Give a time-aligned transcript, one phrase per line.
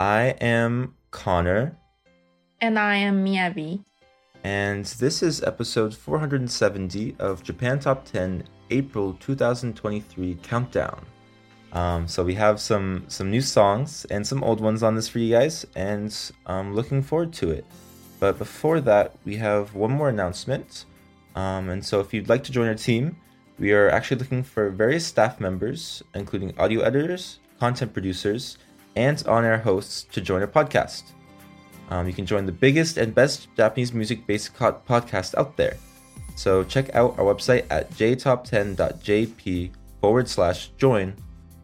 [0.00, 1.76] I am Connor,
[2.60, 3.84] And I am Miyabi.
[4.44, 11.04] and this is episode 470 of Japan Top 10 April 2023 Countdown.
[11.72, 15.18] Um, so we have some some new songs and some old ones on this for
[15.18, 16.10] you guys, and
[16.46, 17.64] I'm looking forward to it.
[18.18, 20.86] But before that, we have one more announcement.
[21.36, 23.16] Um, and so if you'd like to join our team,
[23.58, 28.58] we are actually looking for various staff members, including audio editors, content producers,
[28.96, 31.02] and on-air hosts to join our podcast.
[31.90, 35.76] Um, you can join the biggest and best Japanese music-based podcast out there.
[36.36, 39.70] So check out our website at jtop10.jp
[40.00, 41.14] forward slash join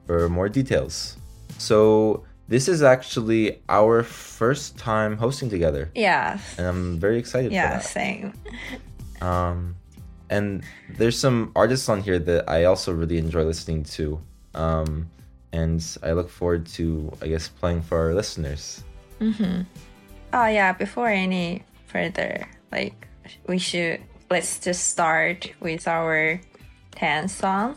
[0.07, 1.17] for more details.
[1.59, 6.39] So this is actually our first time hosting together, Yeah.
[6.59, 7.89] and I'm very excited Yeah, for that.
[7.89, 8.33] same.
[9.21, 9.77] Um,
[10.29, 10.63] and
[10.99, 14.21] there's some artists on here that I also really enjoy listening to.
[14.55, 15.09] Um,
[15.56, 18.84] and I look forward to, I guess, playing for our listeners.
[19.22, 23.08] Oh yeah, before any further, like
[23.48, 26.40] we should let's just start with our
[26.96, 27.76] 10th song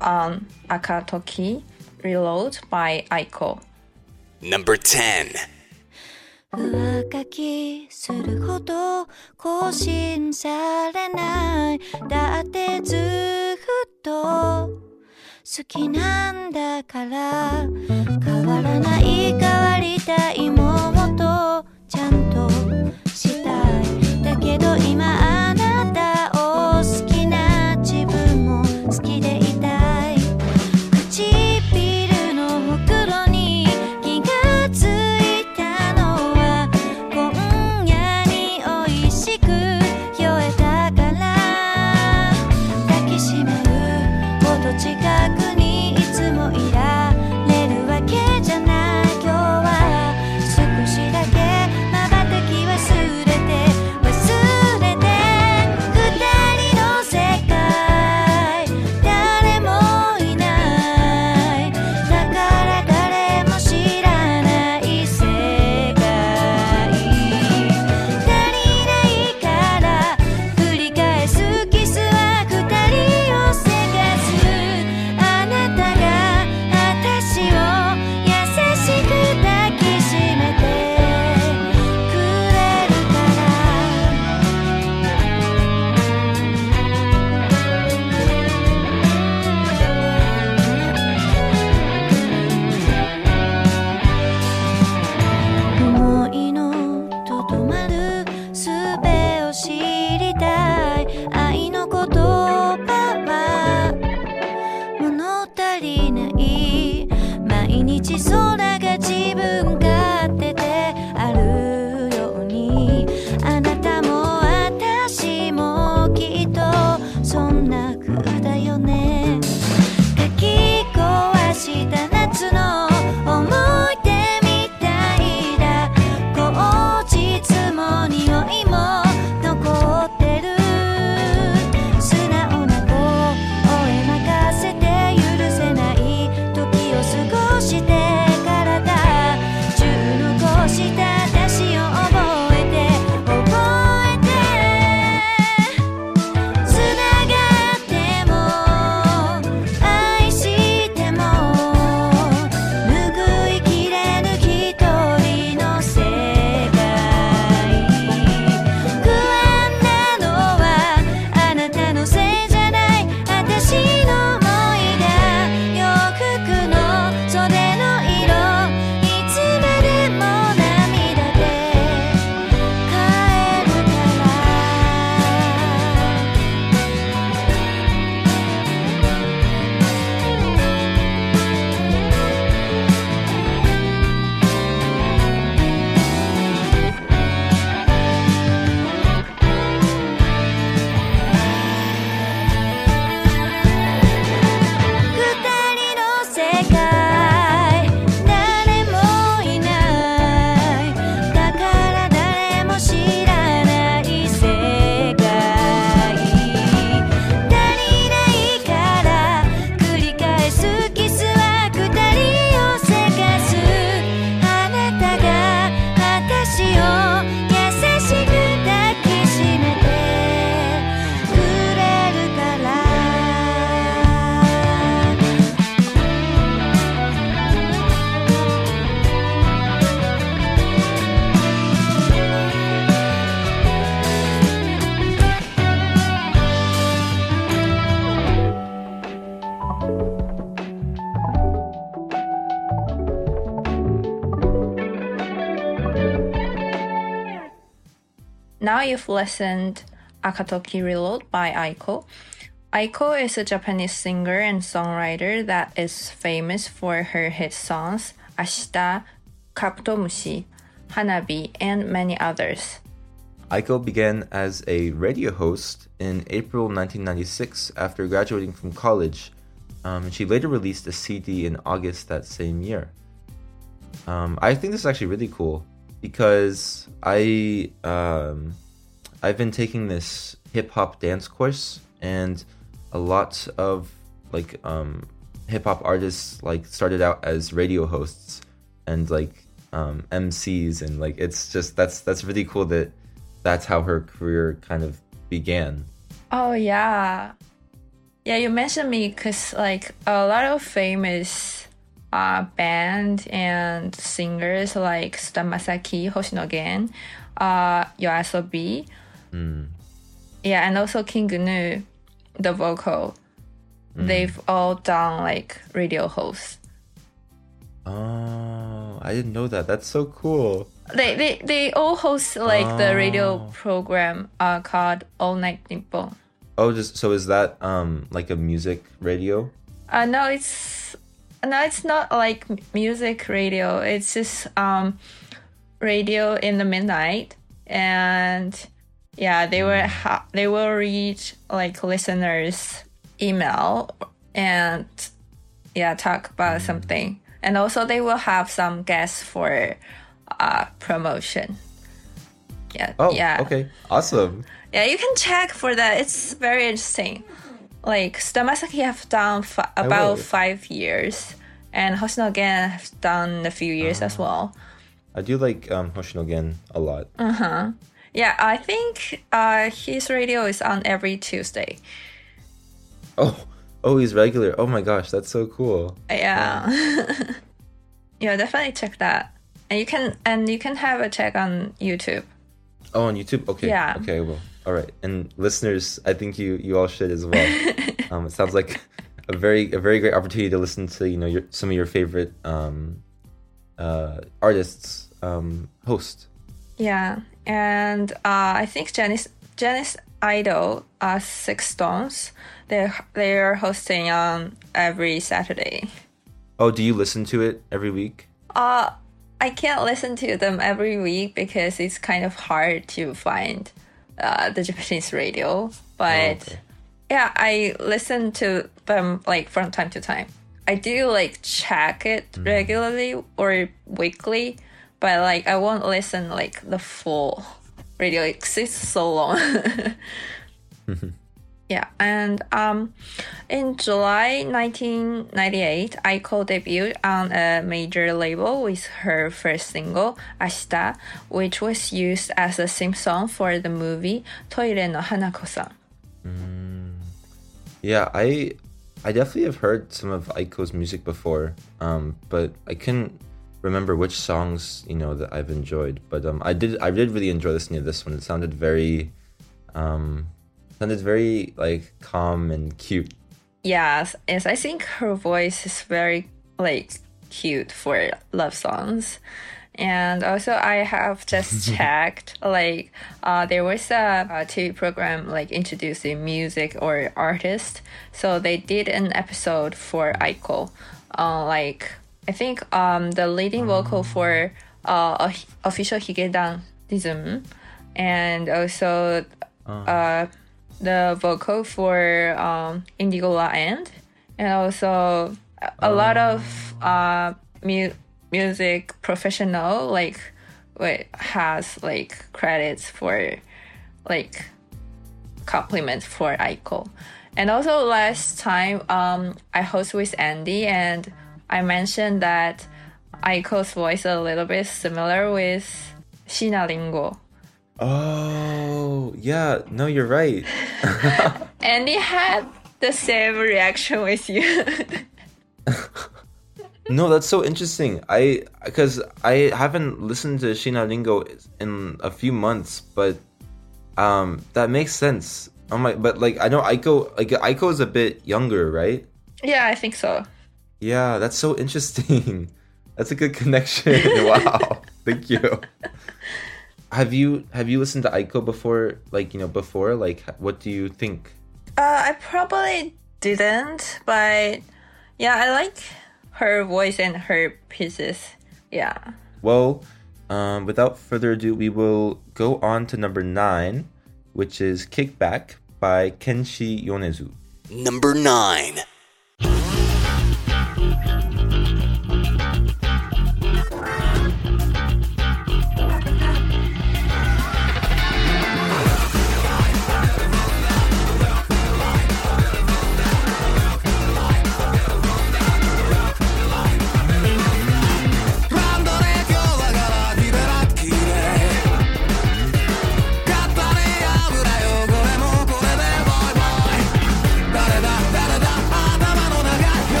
[0.00, 1.62] on Akatoki
[2.02, 3.60] Reload by Aiko.
[4.40, 5.34] Number 10.
[6.54, 9.06] 上書きするほど
[9.38, 14.68] 更新されないだってずっと
[15.49, 17.65] 好きなんだから。
[18.21, 20.86] 変わらない変わりたいもん
[248.87, 249.83] you've listened
[250.23, 252.05] Akatoki Reload by Aiko.
[252.71, 259.03] Aiko is a Japanese singer and songwriter that is famous for her hit songs Ashita,
[259.55, 260.45] Kabutomushi,
[260.91, 262.79] Hanabi, and many others.
[263.51, 269.33] Aiko began as a radio host in April 1996 after graduating from college.
[269.83, 272.91] Um, she later released a CD in August that same year.
[274.05, 275.65] Um, I think this is actually really cool
[275.99, 278.53] because I um,
[279.23, 282.43] I've been taking this hip hop dance course, and
[282.91, 283.91] a lot of
[284.31, 285.07] like um,
[285.47, 288.41] hip hop artists like started out as radio hosts
[288.85, 289.43] and like
[289.73, 292.91] um, MCs, and like it's just that's that's really cool that
[293.43, 294.99] that's how her career kind of
[295.29, 295.85] began.
[296.31, 297.31] Oh yeah,
[298.25, 298.37] yeah.
[298.37, 301.67] You mentioned me because like a lot of famous
[302.13, 306.89] uh, band and singers like Suda Masaki, Hoshino Gen,
[307.37, 308.87] uh, Yoasobi,
[310.43, 311.81] yeah, and also King Gnu,
[312.39, 313.15] the vocal.
[313.95, 316.59] They've all done like radio hosts.
[317.85, 319.65] Oh, I didn't know that.
[319.67, 320.67] That's so cool.
[320.93, 323.51] They they, they all host like the radio Oh.
[323.53, 326.15] program uh, called All Night Nippon.
[326.57, 329.49] Oh, just so is that um like a music radio?
[329.89, 330.95] Uh, no, it's
[331.45, 333.79] no, it's not like music radio.
[333.79, 334.99] It's just um,
[335.79, 337.35] radio in the midnight,
[337.65, 338.53] and
[339.17, 341.19] yeah, they will ha- they will read
[341.51, 342.83] like listeners'
[343.21, 343.89] email
[344.35, 344.85] and
[345.75, 349.75] yeah, talk about something, and also they will have some guests for
[350.39, 351.57] uh promotion.
[352.75, 354.45] Yeah, Oh, yeah, okay, awesome.
[354.73, 355.99] yeah, you can check for that.
[356.01, 357.23] It's very interesting.
[357.83, 361.33] Like Suda Masaki have done fi- about five years,
[361.73, 364.53] and Hoshino Gen have done a few years as well.
[365.15, 367.07] I do like um Hoshino Gen a lot.
[368.17, 371.77] Yeah, I think uh, his radio is on every Tuesday.
[373.15, 373.45] Oh,
[373.83, 374.55] oh, he's regular.
[374.57, 375.95] Oh my gosh, that's so cool.
[376.09, 376.67] Yeah,
[378.19, 379.37] yeah, definitely check that.
[379.69, 382.23] And you can and you can have a check on YouTube.
[382.95, 383.47] Oh, on YouTube.
[383.47, 383.67] Okay.
[383.67, 383.97] Yeah.
[384.01, 384.19] Okay.
[384.21, 384.39] Well.
[384.65, 384.89] All right.
[385.03, 387.47] And listeners, I think you you all should as well.
[388.09, 388.81] um, it sounds like
[389.29, 391.85] a very a very great opportunity to listen to you know your some of your
[391.85, 393.03] favorite um
[393.77, 396.25] uh artists um host.
[396.77, 402.31] Yeah, and uh, I think Johnny's Johnny's Idol, uh, SixTONES,
[402.67, 405.89] they they are hosting on every Saturday.
[406.59, 408.27] Oh, do you listen to it every week?
[408.55, 408.91] Uh,
[409.39, 413.71] I can't listen to them every week because it's kind of hard to find
[414.19, 415.71] uh, the Japanese radio.
[415.97, 416.59] But okay.
[417.09, 420.27] yeah, I listen to them like from time to time.
[420.67, 424.57] I do like check it regularly or weekly,
[424.99, 427.45] but like I won't listen like the full
[427.99, 428.23] radio.
[428.23, 429.39] It's it's so long.
[431.69, 432.93] Yeah, and um,
[433.49, 440.95] in July 1998, Aiko debuted on a major label with her first single, Ashita,
[441.27, 445.73] which was used as a theme song for the movie Toire no Hanako-san.
[447.81, 448.53] Yeah, I
[449.03, 453.11] I definitely have heard some of Aiko's music before, um, but I couldn't
[453.67, 455.99] remember which songs you know that I've enjoyed.
[456.09, 458.15] But um, I did I did really enjoy listening to this one.
[458.15, 459.11] It sounded very
[459.75, 460.27] um,
[460.79, 463.13] sounded very like calm and cute.
[463.63, 469.19] Yes, yes, I think her voice is very like cute for love songs.
[469.77, 472.39] And also, I have just checked.
[472.41, 477.81] Like, uh, there was a, a TV program like introducing music or artist.
[478.11, 480.71] So they did an episode for Aiko.
[481.15, 481.91] Uh, like,
[482.27, 484.51] I think um the leading vocal for
[484.85, 485.31] uh
[485.63, 487.45] official Hige Dandism,
[487.95, 489.25] and also
[489.67, 490.27] uh
[490.79, 493.89] the vocal for um, Indigo La End,
[494.37, 495.35] and also
[495.81, 497.93] a- lot of uh, mu-
[498.31, 500.19] music professional like
[501.15, 503.33] has like credits for
[504.07, 504.45] like
[505.45, 506.87] compliments for Aiko.
[507.35, 511.11] And also last time um, I host with Andy and
[511.49, 512.67] I mentioned that
[513.23, 515.65] Aiko's voice a little bit similar with
[516.27, 517.19] Shiina Ringo.
[517.79, 520.45] Oh yeah, no, you're right.
[521.61, 522.45] Andy had
[522.79, 524.65] the same reaction with you.
[526.89, 528.01] no, that's so interesting.
[528.09, 531.23] I because I haven't listened to Shiina Ringo
[531.59, 533.17] in a few months, but
[533.97, 535.49] um, that makes sense.
[535.71, 539.05] Oh my, but like I know Aiko, like Aiko is a bit younger, right?
[539.43, 540.23] yeah, I think so.
[540.79, 542.51] Yeah, that's so interesting.
[542.97, 543.93] That's a good connection.
[544.25, 545.61] wow, thank you.
[546.91, 548.97] have you have you listened to Aiko before?
[549.11, 549.93] Like you know before?
[549.93, 551.31] Like what do you think?
[551.77, 554.61] Uh, I probably didn't, but
[555.19, 555.77] yeah, I like
[556.41, 558.33] her voice and her pieces.
[558.71, 558.97] Yeah.
[559.43, 559.83] Well,
[560.31, 563.89] um, without further ado, we will go on to number nine,
[564.33, 567.29] which is "Kickback" by Kenshi Yonezu.
[567.69, 568.79] Number 9.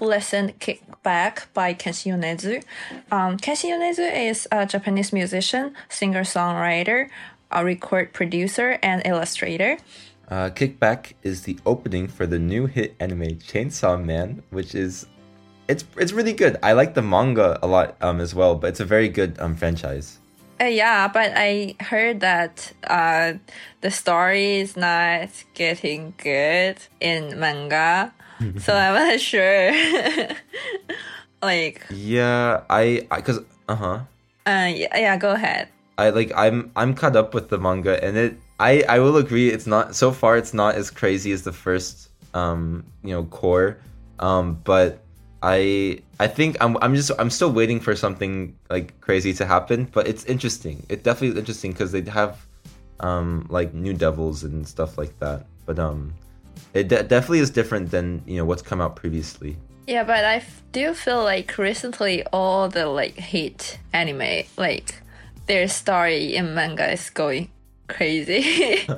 [0.00, 2.62] Listened Kickback by Kenshi Yonezu.
[3.10, 7.08] Um, Kenshi Yonezu is a Japanese musician, singer-songwriter,
[7.50, 9.78] a record producer, and illustrator.
[10.28, 15.06] Uh, Kickback is the opening for the new hit anime Chainsaw Man, which is
[15.68, 16.56] it's it's really good.
[16.62, 19.54] I like the manga a lot um, as well, but it's a very good um,
[19.54, 20.18] franchise.
[20.60, 23.34] Uh, yeah, but I heard that uh,
[23.80, 28.12] the story is not getting good in manga,
[28.58, 29.72] so I'm not sure.
[31.42, 33.98] like, Yeah, I because uh huh.
[34.46, 35.68] uh, yeah, yeah, go ahead.
[35.98, 39.48] I like I'm I'm caught up with the manga and it I I will agree
[39.50, 43.78] it's not so far it's not as crazy as the first um you know core
[44.18, 45.04] um but
[45.42, 49.86] I I think I'm I'm just I'm still waiting for something like crazy to happen
[49.92, 52.44] but it's interesting it definitely is interesting because they have
[53.00, 56.14] um like new devils and stuff like that but um
[56.72, 59.56] it de- definitely is different than you know what's come out previously.
[59.86, 65.02] Yeah, but I f- do feel like recently all the like hit anime, like
[65.46, 67.50] their story in manga is going
[67.88, 68.84] crazy.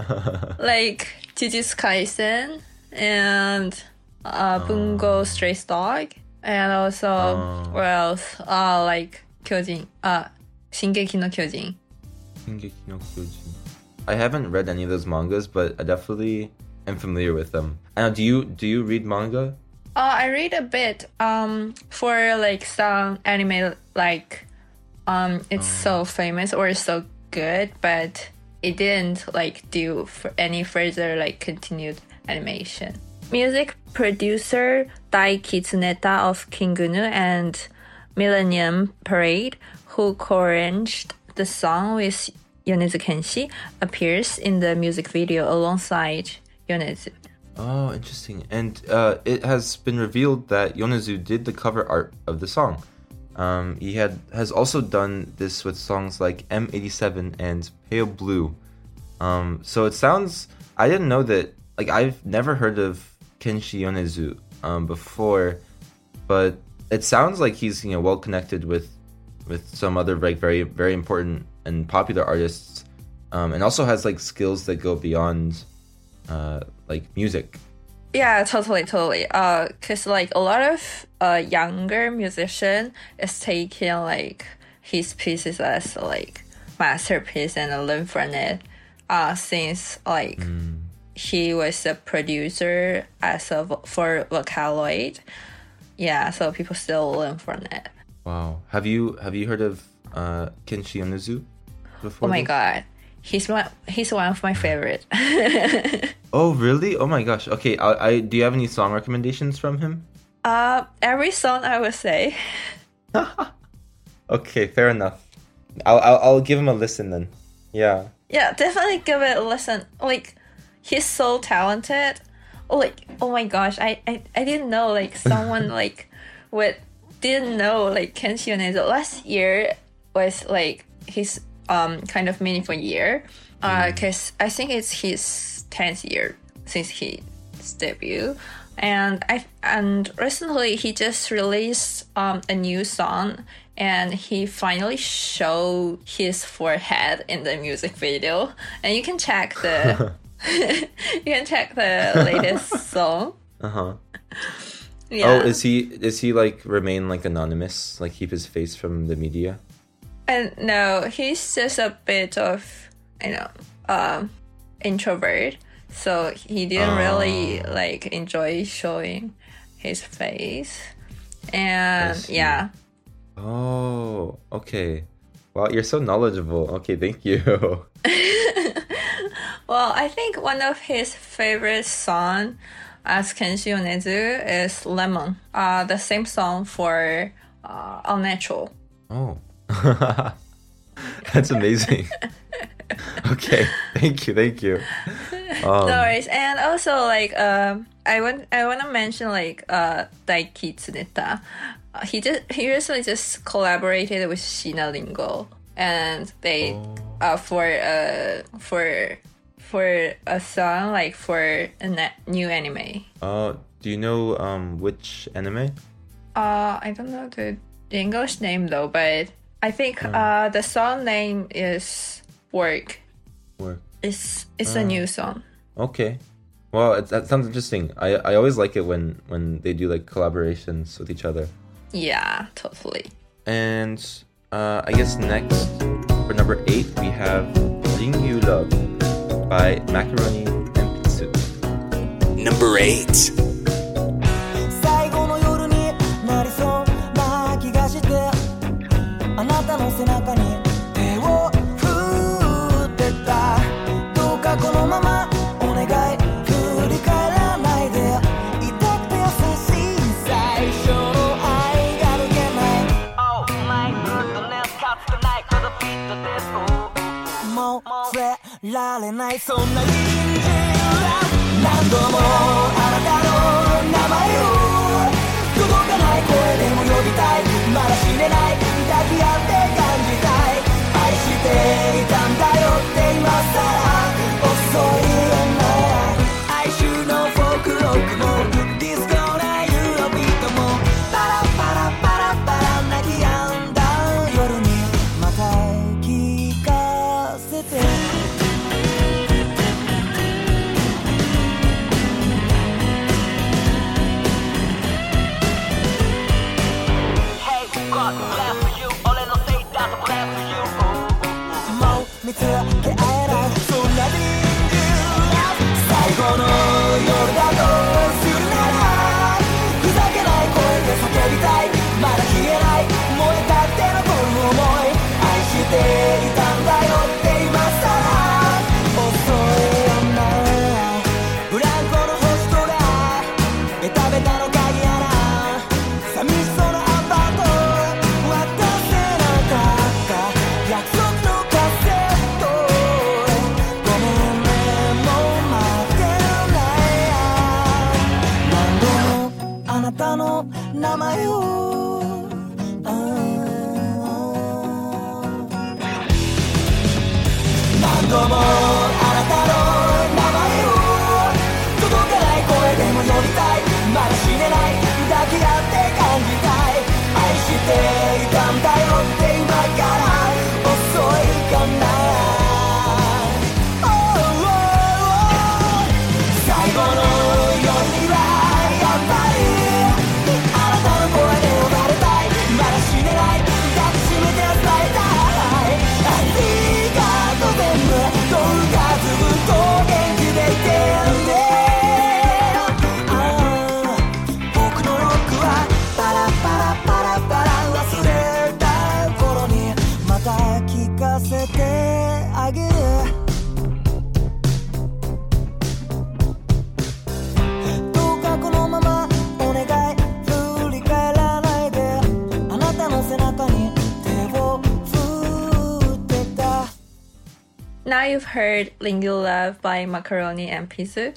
[0.59, 2.61] like Jujutsu Kaisen
[2.93, 3.83] and
[4.25, 4.67] uh, oh.
[4.67, 5.25] Bungo.
[5.25, 7.69] Stray Dog, and also oh.
[7.73, 8.41] what else?
[8.41, 10.25] Uh, like Kyojin, uh,
[10.73, 11.75] Shingeki no Kyojin.
[12.45, 13.53] Shingeki no Kyojin.
[14.09, 16.53] I haven't read any of those mangas, but I definitely
[16.87, 17.79] am familiar with them.
[17.97, 19.57] Now, do you do you read manga?
[19.95, 24.47] Uh, I read a bit um for like some anime like
[25.07, 28.31] um it's so famous or so good, but
[28.63, 33.01] it didn't like do for any further like continued animation.
[33.33, 37.69] Music producer Daiki Tsuneta of King Gnu and
[38.15, 42.31] Millennium Parade, who co-arranged the song with
[42.67, 43.51] Yonezu Kenshi,
[43.81, 46.31] appears in the music video alongside
[46.69, 47.13] Yonezu.
[47.57, 48.45] Oh, interesting.
[48.51, 52.83] And uh, it has been revealed that Yonezu did the cover art of the song.
[53.37, 58.55] Um, he had has also done this with songs like M87 and Pale Blue.
[59.21, 60.49] Um, so it sounds.
[60.77, 61.55] I didn't know that.
[61.79, 63.07] Like I've never heard of
[63.41, 65.59] Kenshi Yonezu um, before,
[66.27, 66.57] but
[66.91, 68.89] it sounds like he's you know well connected with
[69.47, 72.85] with some other like very very important and popular artists,
[73.33, 75.65] um, and also has like skills that go beyond
[76.29, 77.59] uh, like music.
[78.13, 79.27] Yeah, totally, totally.
[79.27, 84.47] Uh, cause like a lot of uh younger musician is taking like
[84.81, 86.43] his pieces as like
[86.79, 88.61] masterpiece and learn from it.
[89.09, 90.41] Uh, since like
[91.15, 95.19] he was a producer as a for Vocaloid.
[95.97, 97.89] Yeah, so people still learn from it.
[98.25, 98.61] Wow.
[98.69, 101.45] Have you have you heard of uh, Kenshi Yonezu
[102.03, 102.29] before?
[102.29, 102.49] Oh my this?
[102.49, 102.85] god,
[103.27, 103.67] he's one.
[103.91, 105.03] He's one of my favorite.
[106.33, 106.97] Oh really?
[107.01, 107.49] Oh my gosh.
[107.49, 107.79] Okay.
[107.79, 110.05] I, I do you have any song recommendations from him?
[110.45, 112.37] uh, every song I would say.
[114.29, 115.23] Okay, fair enough.
[115.87, 117.29] I'll I'll, I'll give him a listen then.
[117.73, 118.09] Yeah.
[118.29, 119.87] Yeah, definitely give it a listen.
[120.03, 120.35] Like,
[120.83, 122.21] he's so talented.
[122.69, 126.11] Oh, like, oh my gosh, I, I, I didn't know like someone like
[126.51, 126.77] with
[127.21, 129.75] didn't know like Kenshi Yonezu last year
[130.13, 133.25] was like his um kind of meaningful year.
[133.63, 137.21] Uh, cause I think it's his tenth year since his
[137.79, 138.37] debut,
[138.79, 143.45] and I and recently he just released um a new song
[143.77, 148.53] and he finally showed his forehead in the music video
[148.83, 150.13] and you can check the
[150.51, 150.89] you
[151.25, 153.93] can check the latest song Uh huh.
[155.11, 158.01] yeah Oh, is he is he like remain like anonymous?
[158.01, 159.59] Like keep his face from the media?
[160.29, 162.91] And no he's just a bit of
[163.25, 163.49] you know
[163.89, 164.31] um
[164.83, 165.57] introvert
[165.89, 169.35] so he didn't really like enjoy showing
[169.79, 170.81] his face
[171.53, 172.69] and yeah
[173.39, 175.05] Oh, okay.
[175.53, 176.71] Wow, you're so knowledgeable.
[176.77, 177.37] Okay, thank you.
[179.69, 182.57] Well, I think one of his favorite song
[183.05, 185.37] as Kenshi Yonezu is Lemon.
[185.53, 187.33] Uh, the same song for
[187.65, 188.71] uh, Unnatural.
[189.11, 189.39] Oh.
[191.33, 192.09] That's amazing.
[193.33, 194.81] okay, thank you, thank you.
[195.65, 196.29] Um, no worries.
[196.29, 201.41] And also like um I want I want to mention like uh Daiki Tsuneta.
[201.95, 206.81] Uh, he just he recently just collaborated with Shiina Ringo and they
[207.21, 209.19] uh for uh for
[209.59, 213.05] for a song like for a new anime.
[213.21, 215.75] Uh, do you know um which anime?
[216.37, 217.57] Uh, I don't know the
[217.91, 219.31] English name though, but
[219.63, 223.01] I think uh the song name is Work.
[223.59, 223.81] Work.
[224.03, 225.43] It's it's a new song.
[225.77, 226.19] Okay.
[226.73, 227.93] Well, it, that sounds interesting.
[227.97, 231.49] I I always like it when when they do like collaborations with each other.
[231.93, 233.07] Yeah, totally.
[233.47, 234.05] And
[234.53, 235.67] uh, I guess next
[236.27, 237.53] for number eight we have
[237.97, 238.71] "Bring You Love"
[239.49, 240.45] by Macaroni
[240.77, 241.33] Empitsu.
[242.37, 243.46] Number 8.
[268.99, 270.49] られないそんな隣人
[271.05, 271.21] は
[271.63, 273.29] 何度もあなたの
[273.93, 274.49] 名前を
[275.53, 277.45] 届かない声でも呼びたい。
[277.75, 278.57] まだ死ねない。
[278.89, 280.65] 抱き合って感じたい。
[280.97, 281.49] 愛して
[282.01, 285.36] いたんだよって今さら遅いよ
[358.07, 359.59] 何度もあなたの
[360.15, 360.71] 名前を
[361.83, 363.67] 届かない声でも呼びたい。
[363.93, 364.79] まだ死ねない。
[365.11, 366.87] 抱き合って感じたい。
[367.15, 368.06] 愛して。
[417.87, 421.13] Now you've heard Rinju Love by Macaroni Empitsu.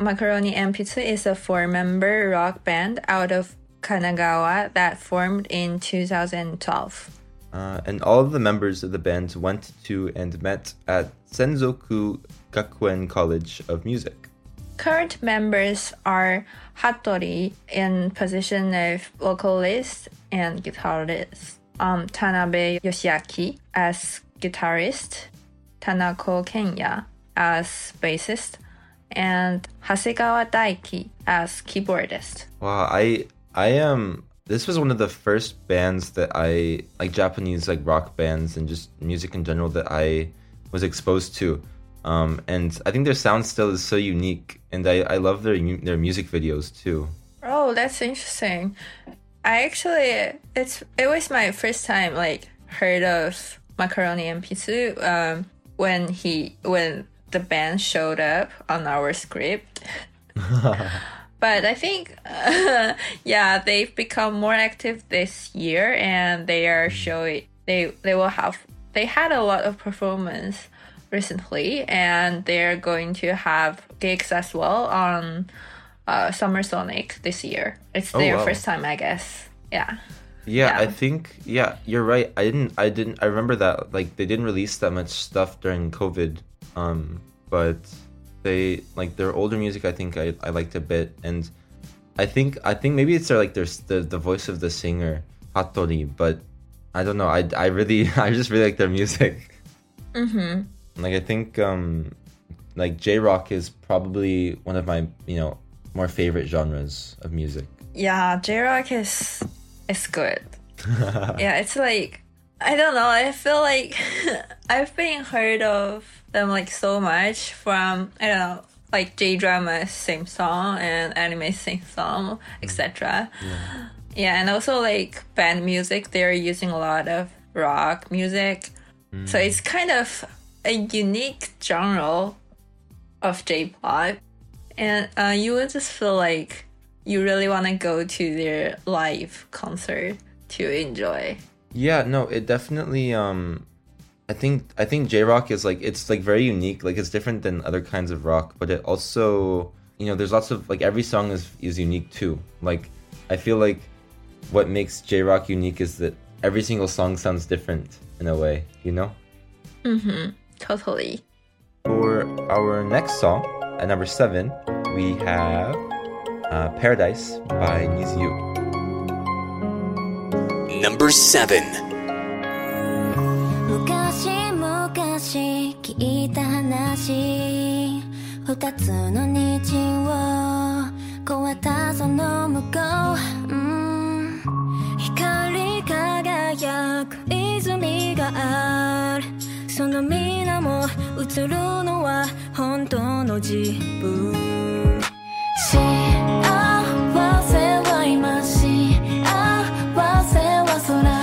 [0.00, 7.20] Macaroni Empitsu is a four-member rock band out of Kanagawa that formed in 2012.
[7.52, 12.18] Uh, and all of the members of the band went to and met at Senzoku
[12.50, 14.28] Gakuen College of Music.
[14.76, 16.44] Current members are
[16.76, 25.26] Hattori in position of vocalist and guitarist, um, Tanabe Yoshiaki as guitarist,
[25.84, 28.54] Takano Kenya as bassist,
[29.12, 32.46] and Hasegawa Daiki as keyboardist.
[32.60, 34.24] Wow, I I am.
[34.46, 38.68] This was one of the first bands that I like Japanese like rock bands and
[38.68, 40.28] just music in general that I
[40.70, 41.62] was exposed to.
[42.04, 45.58] Um, and I think their sound still is so unique, and I, I love their
[45.58, 47.08] their music videos too.
[47.42, 48.76] Oh, that's interesting.
[49.44, 56.08] I actually it's it was my first time like heard of Macaroni Empitsu um, when
[56.08, 59.80] he when the band showed up on our script.
[61.40, 62.16] but I think
[63.24, 68.58] yeah they've become more active this year and they are showing they they will have
[68.92, 70.68] they had a lot of performance
[71.10, 75.50] recently and they're going to have gigs as well on
[76.06, 77.78] uh, Summer Sonic this year.
[77.94, 78.44] It's Oh, their wow.
[78.44, 79.48] first time, I guess.
[79.72, 79.98] Yeah.
[80.46, 82.32] Yeah, I think yeah, you're right.
[82.36, 85.90] I didn't I didn't I remember that like they didn't release that much stuff during
[85.90, 86.38] COVID.
[86.76, 87.76] Um but
[88.42, 91.48] they like their older music I think I, I liked a bit and
[92.18, 95.22] I think I think maybe it's their like their the the voice of the singer
[95.54, 96.40] Hattori, but
[96.94, 97.28] I don't know.
[97.28, 99.62] I I really I just really like their music.
[100.12, 101.02] Mm-hmm.
[101.02, 102.12] Like I think um
[102.76, 105.58] like J-rock is probably one of my, you know,
[105.94, 107.66] more favorite genres of music.
[107.94, 109.42] Yeah, J Rock is
[109.88, 110.42] is good.
[111.38, 112.22] yeah, it's like
[112.60, 113.06] I don't know.
[113.06, 113.96] I feel like
[114.68, 119.86] I've been heard of them like so much from I don't know like J drama
[119.86, 123.30] same song and anime same song, etc.
[124.14, 124.40] Yeah.
[124.40, 126.10] and also like band music.
[126.10, 128.70] They're using a lot of rock music,
[129.26, 130.24] so it's kind of
[130.64, 132.34] a unique genre
[133.22, 134.16] of J-pop,
[134.76, 136.63] and uh, you would just feel like
[137.04, 140.16] you really want to go to their live concert
[140.48, 141.36] to enjoy.
[141.72, 143.66] Yeah, no, it definitely um
[144.28, 146.82] I think I think J-rock is like it's like very unique.
[146.82, 150.50] Like it's different than other kinds of rock, but it also, you know, there's lots
[150.50, 152.38] of like every song is is unique too.
[152.62, 152.90] Like
[153.28, 153.80] I feel like
[154.50, 158.92] what makes J-rock unique is that every single song sounds different in a way, you
[158.92, 159.10] know?
[159.84, 160.34] Mhm.
[160.58, 161.20] Totally.
[161.84, 163.44] For our next song,
[163.78, 164.52] at number 7,
[164.94, 165.74] we have
[166.50, 168.28] uh, Paradise by Nizu.
[170.80, 171.62] Number 7.
[173.68, 174.90] 昔々
[175.82, 178.02] 聞いた話
[178.46, 179.72] 二つの日
[180.06, 180.84] を
[181.24, 182.68] 越えたその向こ
[183.48, 184.42] う、うん、
[184.98, 189.24] 光り輝く泉がある
[189.70, 190.84] その皆も
[191.18, 195.00] 映るのは本当の自分
[195.74, 197.58] 幸せ
[197.90, 198.94] は今幸
[200.24, 201.13] せは空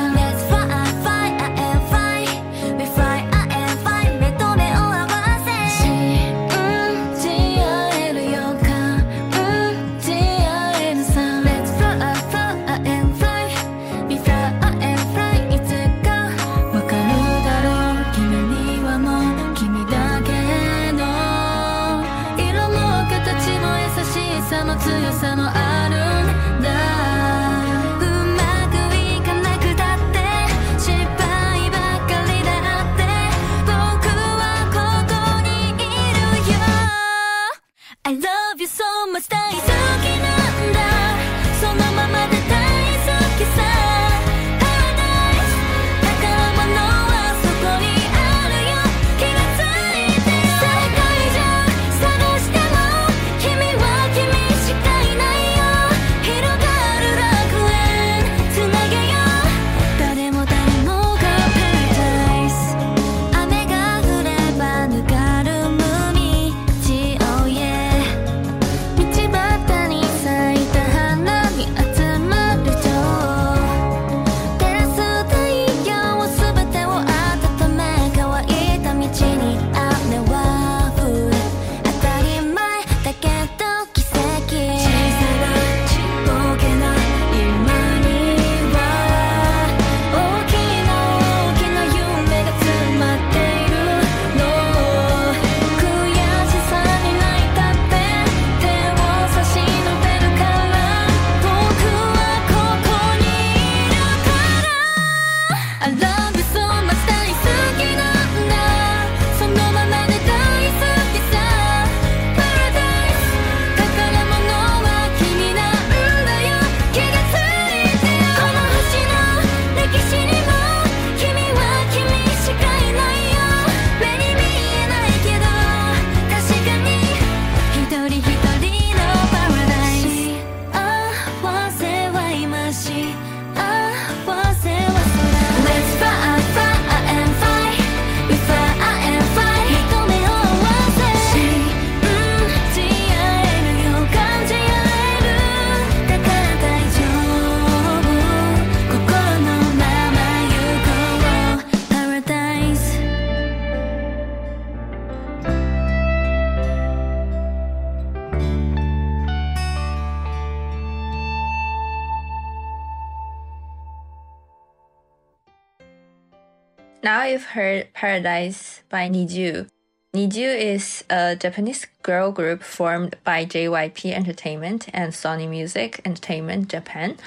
[167.42, 169.68] you've heard Paradise by NiziU.
[170.14, 177.18] NiziU is a Japanese girl group formed by JYP Entertainment and Sony Music Entertainment Japan.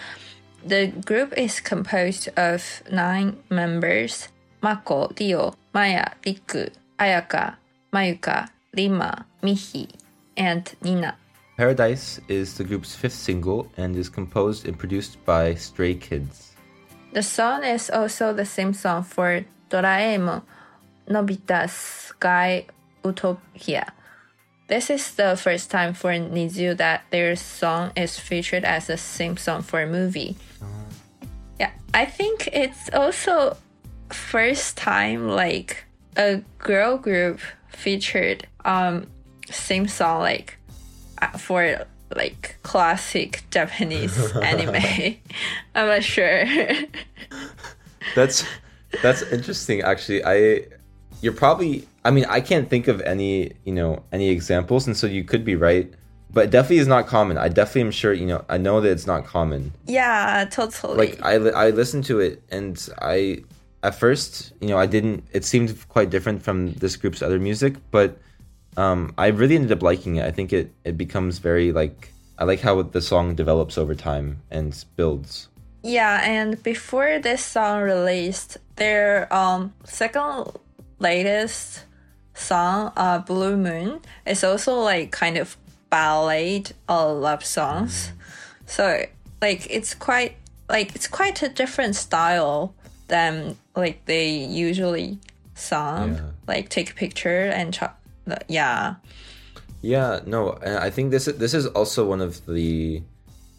[0.65, 4.29] The group is composed of nine members
[4.63, 7.57] Mako, Rio, Maya, Riku, Ayaka,
[7.93, 9.89] Mayuka, Rima, Mihi,
[10.37, 11.17] and Nina.
[11.57, 16.53] Paradise is the group's fifth single and is composed and produced by Stray Kids.
[17.13, 19.45] The song is also the same song for
[19.75, 20.43] Doraemon
[21.09, 22.67] Nobita's Sky
[23.05, 23.93] Utopia.
[24.69, 29.37] This is the first time for NiziU that their song is featured as a same
[29.37, 30.37] song for a movie.
[31.59, 33.57] Yeah, I think it's also
[34.11, 35.85] first time like
[36.17, 39.09] a girl group featured um
[39.51, 40.57] same song like
[41.21, 41.85] uh, for
[42.15, 45.17] like classic Japanese anime.
[45.75, 46.47] I'm not sure.
[48.15, 48.45] That's
[49.03, 50.25] that's interesting actually.
[50.25, 50.67] I
[51.21, 55.07] you're probably I mean, I can't think of any, you know, any examples and so
[55.07, 55.93] you could be right,
[56.31, 57.39] but it definitely is not common.
[57.39, 59.73] I definitely am sure, you know, I know that it's not common.
[59.87, 60.97] yeah, totally.
[60.97, 63.45] Like I li- I listened to it and I
[63.83, 67.75] at first, you know, I didn't it seemed quite different from this group's other music,
[67.91, 68.19] but
[68.77, 70.25] um I really ended up liking it.
[70.27, 74.43] I think it it becomes very like I like how the song develops over time
[74.51, 75.49] and builds.
[75.85, 80.51] Yeah, and before this song released, their um second
[80.99, 81.85] latest
[82.35, 85.57] song, uh Blue Moon, is also like kind of
[85.91, 88.13] ballad or love songs.
[88.67, 89.05] So
[89.41, 90.37] like it's quite
[90.69, 92.75] like it's quite a different style
[93.09, 95.19] than like they usually
[95.55, 96.15] song.
[96.15, 96.21] Yeah.
[96.47, 97.95] Like take a picture and ch-
[98.49, 98.97] yeah.
[99.83, 103.03] Yeah, no, and I think this is this is also one of the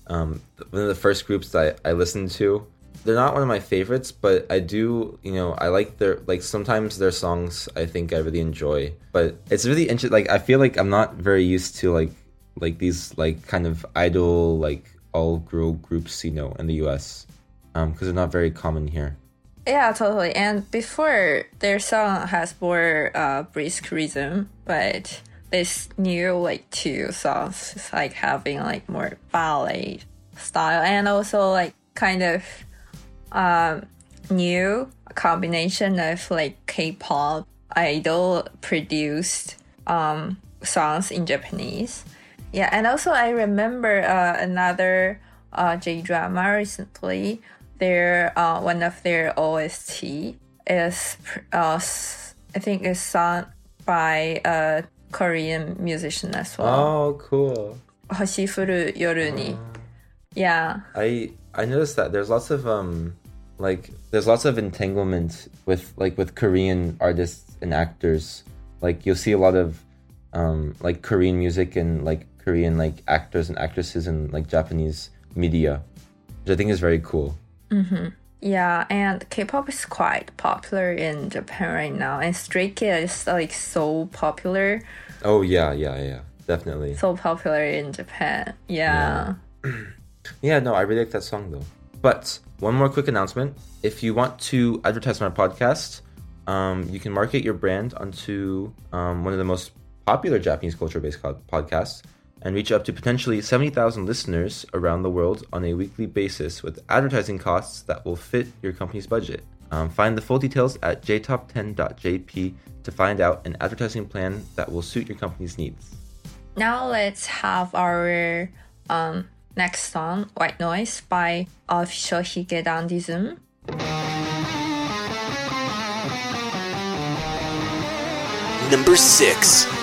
[0.08, 2.66] um one of the first groups that I, I listened to
[3.06, 6.42] they're not one of my favorites, but I do, you know, I like their like
[6.42, 8.94] sometimes their songs I think I really enjoy.
[9.12, 12.12] But it's really interesting like I feel like I'm not very used to like
[12.60, 17.28] like these like kind of idol like all girl groups, you know, in the US.
[17.76, 19.18] Um because they're not very common here.
[19.68, 20.34] Yeah, totally.
[20.34, 27.74] And before their song has more uh, brisk rhythm, but this new like two songs
[27.76, 30.02] is like having like more ballet
[30.38, 32.44] style and also like kind of
[33.36, 33.86] um,
[34.32, 42.06] new combination of like K-pop idol produced um, songs in Japanese.
[42.54, 45.20] Yeah, and also I remember uh, another
[45.52, 47.42] uh, J drama recently.
[47.78, 51.18] Their uh, one of their OST is
[51.52, 51.80] uh,
[52.56, 53.46] I think is sung
[53.86, 56.80] by a Korean musician as well.
[56.80, 57.78] Oh, cool.
[58.10, 59.56] Hoshifuru Yoruni.
[59.56, 59.80] Uh,
[60.34, 60.80] yeah.
[60.96, 63.16] I I noticed that there's lots of um
[63.58, 68.44] like there's lots of entanglement with like with Korean artists and actors.
[68.82, 69.82] Like you'll see a lot of
[70.34, 75.82] um like Korean music and like Korean like actors and actresses in like Japanese media,
[76.44, 77.36] which I think is very cool.
[77.70, 78.08] Mm-hmm.
[78.42, 83.52] Yeah, and K-pop is quite popular in Japan right now, and Stray Kids is like
[83.52, 84.84] so popular,
[85.24, 86.94] Oh yeah, yeah, yeah, definitely.
[86.96, 88.54] so popular in Japan.
[88.68, 89.36] Yeah.
[90.42, 91.66] Yeah, no, I really like that song though.
[92.06, 96.02] But one more quick announcement: if you want to advertise on our podcast,
[96.46, 99.72] um, you can market your brand onto um, one of the most
[100.06, 102.04] popular Japanese culture-based podcasts
[102.44, 106.62] and reach up to potentially seventy thousand listeners around the world on a weekly basis
[106.62, 109.44] with advertising costs that will fit your company's budget.
[109.72, 114.84] Um, find the full details at jtop10.jp to find out an advertising plan that will
[114.84, 115.96] suit your company's needs.
[116.56, 118.52] Now let's have our
[118.92, 123.40] um Next song, White Noise by Official Hige Dandism.
[128.70, 129.75] Number 6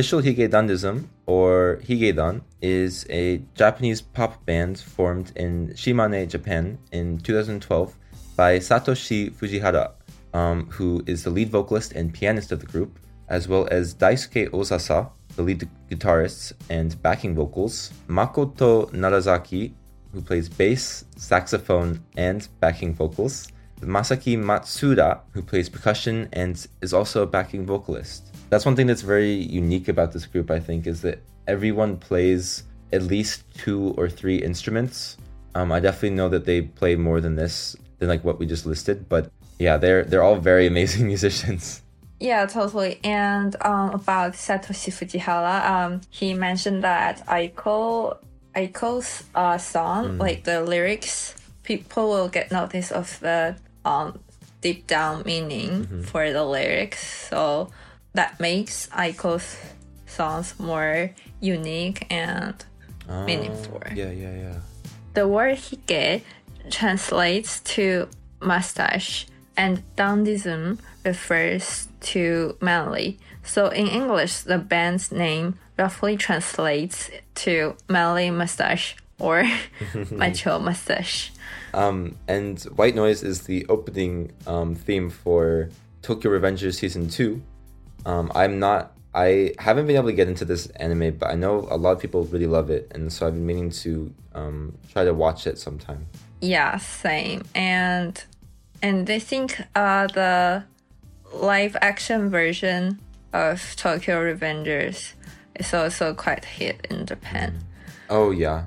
[0.00, 7.18] official Hige Dandism or Higedan is a Japanese pop band formed in Shimane, Japan in
[7.18, 7.94] 2012
[8.34, 9.92] by Satoshi Fujihara,
[10.32, 12.98] um, who is the lead vocalist and pianist of the group,
[13.28, 19.74] as well as Daisuke Ozasa, the lead guitarist and backing vocals, Makoto Narazaki,
[20.14, 23.48] who plays bass, saxophone, and backing vocals,
[23.82, 28.29] Masaki Matsuda, who plays percussion and is also a backing vocalist.
[28.50, 32.64] That's one thing that's very unique about this group, I think, is that everyone plays
[32.92, 35.16] at least two or three instruments.
[35.54, 38.66] Um, I definitely know that they play more than this, than like what we just
[38.66, 41.82] listed, but yeah, they're they're all very amazing musicians.
[42.18, 43.00] Yeah, totally.
[43.02, 48.18] And um, about Satoshi Fujihara, um, he mentioned that Aiko
[48.54, 54.18] Aiko's uh, song, like the lyrics, people will get notice of the um,
[54.60, 57.28] deep down meaning for the lyrics.
[57.28, 57.70] So
[58.12, 59.56] that makes Aiko's
[60.06, 62.54] songs more unique and
[63.26, 63.82] meaningful.
[63.94, 64.56] Yeah, yeah, yeah.
[65.14, 66.22] The word hige
[66.70, 68.08] translates to
[68.40, 73.18] mustache, and dandism refers to manly.
[73.42, 79.44] So in English, the band's name roughly translates to manly mustache or
[80.10, 81.32] macho mustache.
[81.72, 85.70] Um, and White Noise is the opening um, theme for
[86.02, 87.42] Tokyo Revengers season two.
[88.06, 88.92] Um, I'm not.
[89.12, 92.00] I haven't been able to get into this anime, but I know a lot of
[92.00, 95.58] people really love it, and so I've been meaning to um, try to watch it
[95.58, 96.06] sometime.
[96.40, 97.42] Yeah, same.
[97.54, 98.22] And
[98.82, 100.64] and I think uh, the
[101.32, 102.98] live action version
[103.32, 105.12] of Tokyo Revengers
[105.54, 107.60] is also quite hit in Japan.
[108.08, 108.64] Oh yeah,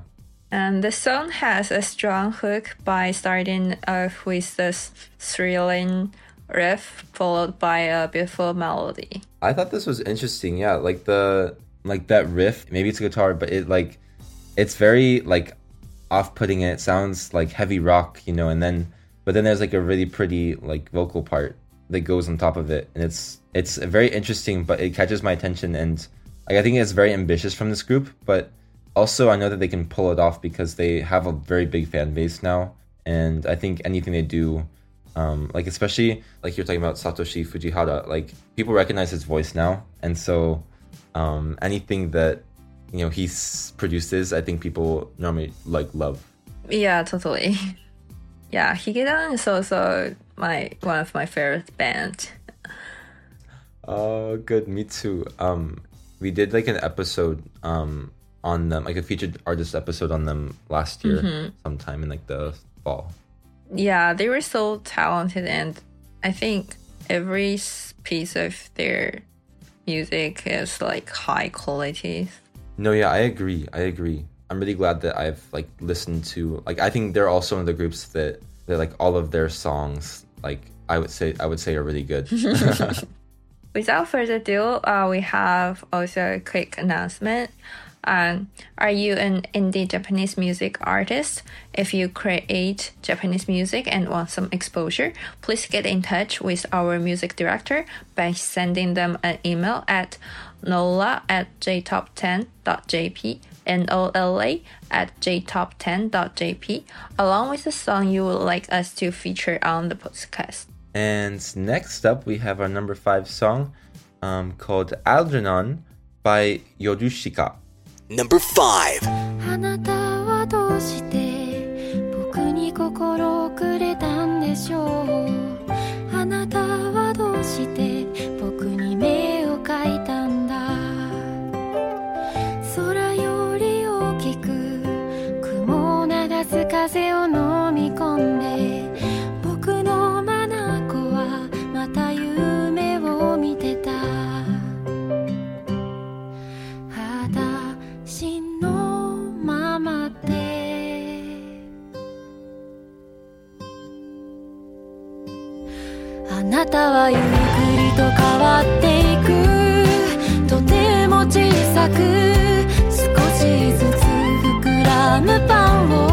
[0.52, 6.14] And the song has a strong hook by starting off with this thrilling
[6.50, 9.22] riff followed by a beautiful melody.
[9.41, 10.58] I thought this was interesting.
[10.58, 12.72] Yeah, like the like that riff.
[12.72, 14.00] Maybe it's a guitar, but it like
[14.58, 15.56] it's very like
[16.12, 16.64] off-putting.
[16.64, 18.50] And it sounds like heavy rock, you know.
[18.50, 18.91] And then
[19.26, 21.58] but then there's like a really pretty like vocal part
[21.89, 24.64] that goes on top of it, and it's it's very interesting.
[24.64, 26.06] But it catches my attention, and
[26.50, 28.10] like, I think it's very ambitious from this group.
[28.26, 28.52] But
[28.96, 31.88] also, I know that they can pull it off because they have a very big
[31.88, 32.76] fan base now,
[33.06, 34.68] and I think anything they do
[35.16, 39.84] um, like especially like you're talking about Satoshi Fujihara, like people recognize his voice now,
[40.01, 40.64] and so
[41.16, 42.43] um, anything that
[42.91, 43.30] you know he
[43.78, 46.26] produces, I think people normally like love.
[46.70, 47.55] Yeah, totally.
[48.53, 52.30] Yeah, Higedan is also my one of my favorite band.
[53.88, 55.26] Oh, good, me too.
[55.39, 55.82] Um,
[56.20, 58.11] we did like an episode um
[58.43, 62.53] on them, like a featured artist episode on them last year, sometime in like the
[62.84, 63.11] fall.
[63.74, 65.80] Yeah, they were so talented, and
[66.24, 66.76] I think
[67.10, 67.60] every
[68.04, 69.20] piece of their
[69.88, 72.30] music is like high quality.
[72.78, 73.68] No, yeah, I agree.
[73.74, 74.26] I agree.
[74.50, 77.66] I'm really glad that I've like listened to like I think they're also one of
[77.66, 81.60] the groups that that like all of their songs like I would say I would
[81.60, 82.30] say are really good.
[83.74, 87.50] Without further ado, uh, we have also a quick announcement.
[88.06, 91.43] Um, are you an indie Japanese music artist?
[91.74, 96.99] If you create Japanese music and want some exposure, please get in touch with our
[96.99, 97.86] music director
[98.16, 100.18] by sending them an email at
[100.62, 106.84] nola at jtop10.jp and N-O-L-A at jtop10.jp
[107.18, 110.66] along with the song you would like us to feature on the podcast.
[110.93, 113.74] and next up we have our number five song
[114.22, 115.84] um, called Algernon
[116.24, 117.56] by Yorushika.
[118.16, 118.61] Number 5.
[119.51, 126.16] あなたはどうして僕に心をくれたんでしょう？
[126.16, 128.05] あなたはどうして
[128.39, 130.53] 僕に目を描いたんだ？
[132.76, 134.84] 空より大きく
[135.41, 137.53] 雲を流す風を飲
[156.74, 157.24] たはゆっく
[157.78, 159.30] りと変わっていく。
[160.50, 161.38] とても小
[161.76, 161.96] さく
[162.90, 162.98] 少
[163.38, 163.46] し
[163.78, 164.02] ずつ
[164.42, 166.12] 膨らむパンを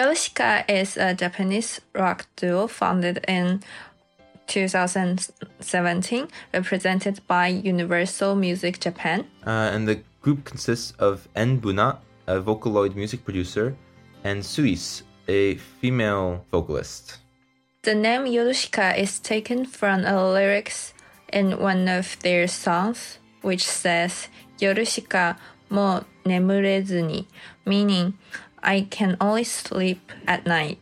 [0.00, 3.62] Yorushika is a Japanese rock duo founded in
[4.46, 9.26] 2017, represented by Universal Music Japan.
[9.46, 13.76] Uh, and the group consists of n-buna, a Vocaloid music producer,
[14.24, 17.18] and Suis, a female vocalist.
[17.82, 20.94] The name Yorushika is taken from a lyrics
[21.30, 24.28] in one of their songs, which says
[24.58, 25.36] Yorushika
[25.68, 27.28] mo nemurezu ni,
[27.66, 28.14] meaning
[28.62, 30.78] I can only sleep at night.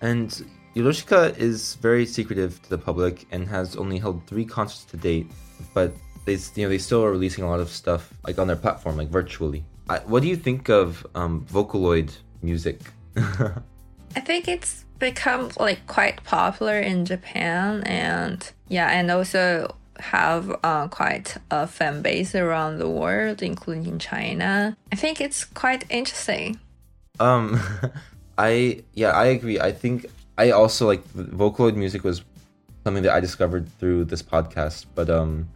[0.00, 0.44] And
[0.74, 5.30] Yorushika is very secretive to the public and has only held three concerts to date,
[5.74, 5.92] but
[6.24, 8.96] they, you know, they still are releasing a lot of stuff like on their platform,
[8.96, 9.64] like virtually.
[9.88, 12.80] I, what do you think of um, Vocaloid music?
[13.16, 20.88] I think it's become like quite popular in Japan and yeah, and also have uh,
[20.88, 24.76] quite a fan base around the world, including China.
[24.90, 26.58] I think it's quite interesting.
[27.20, 27.60] Um,
[28.38, 29.60] I yeah, I agree.
[29.60, 30.06] I think
[30.38, 32.22] I also like Vocaloid music was
[32.84, 35.48] something that I discovered through this podcast, but um,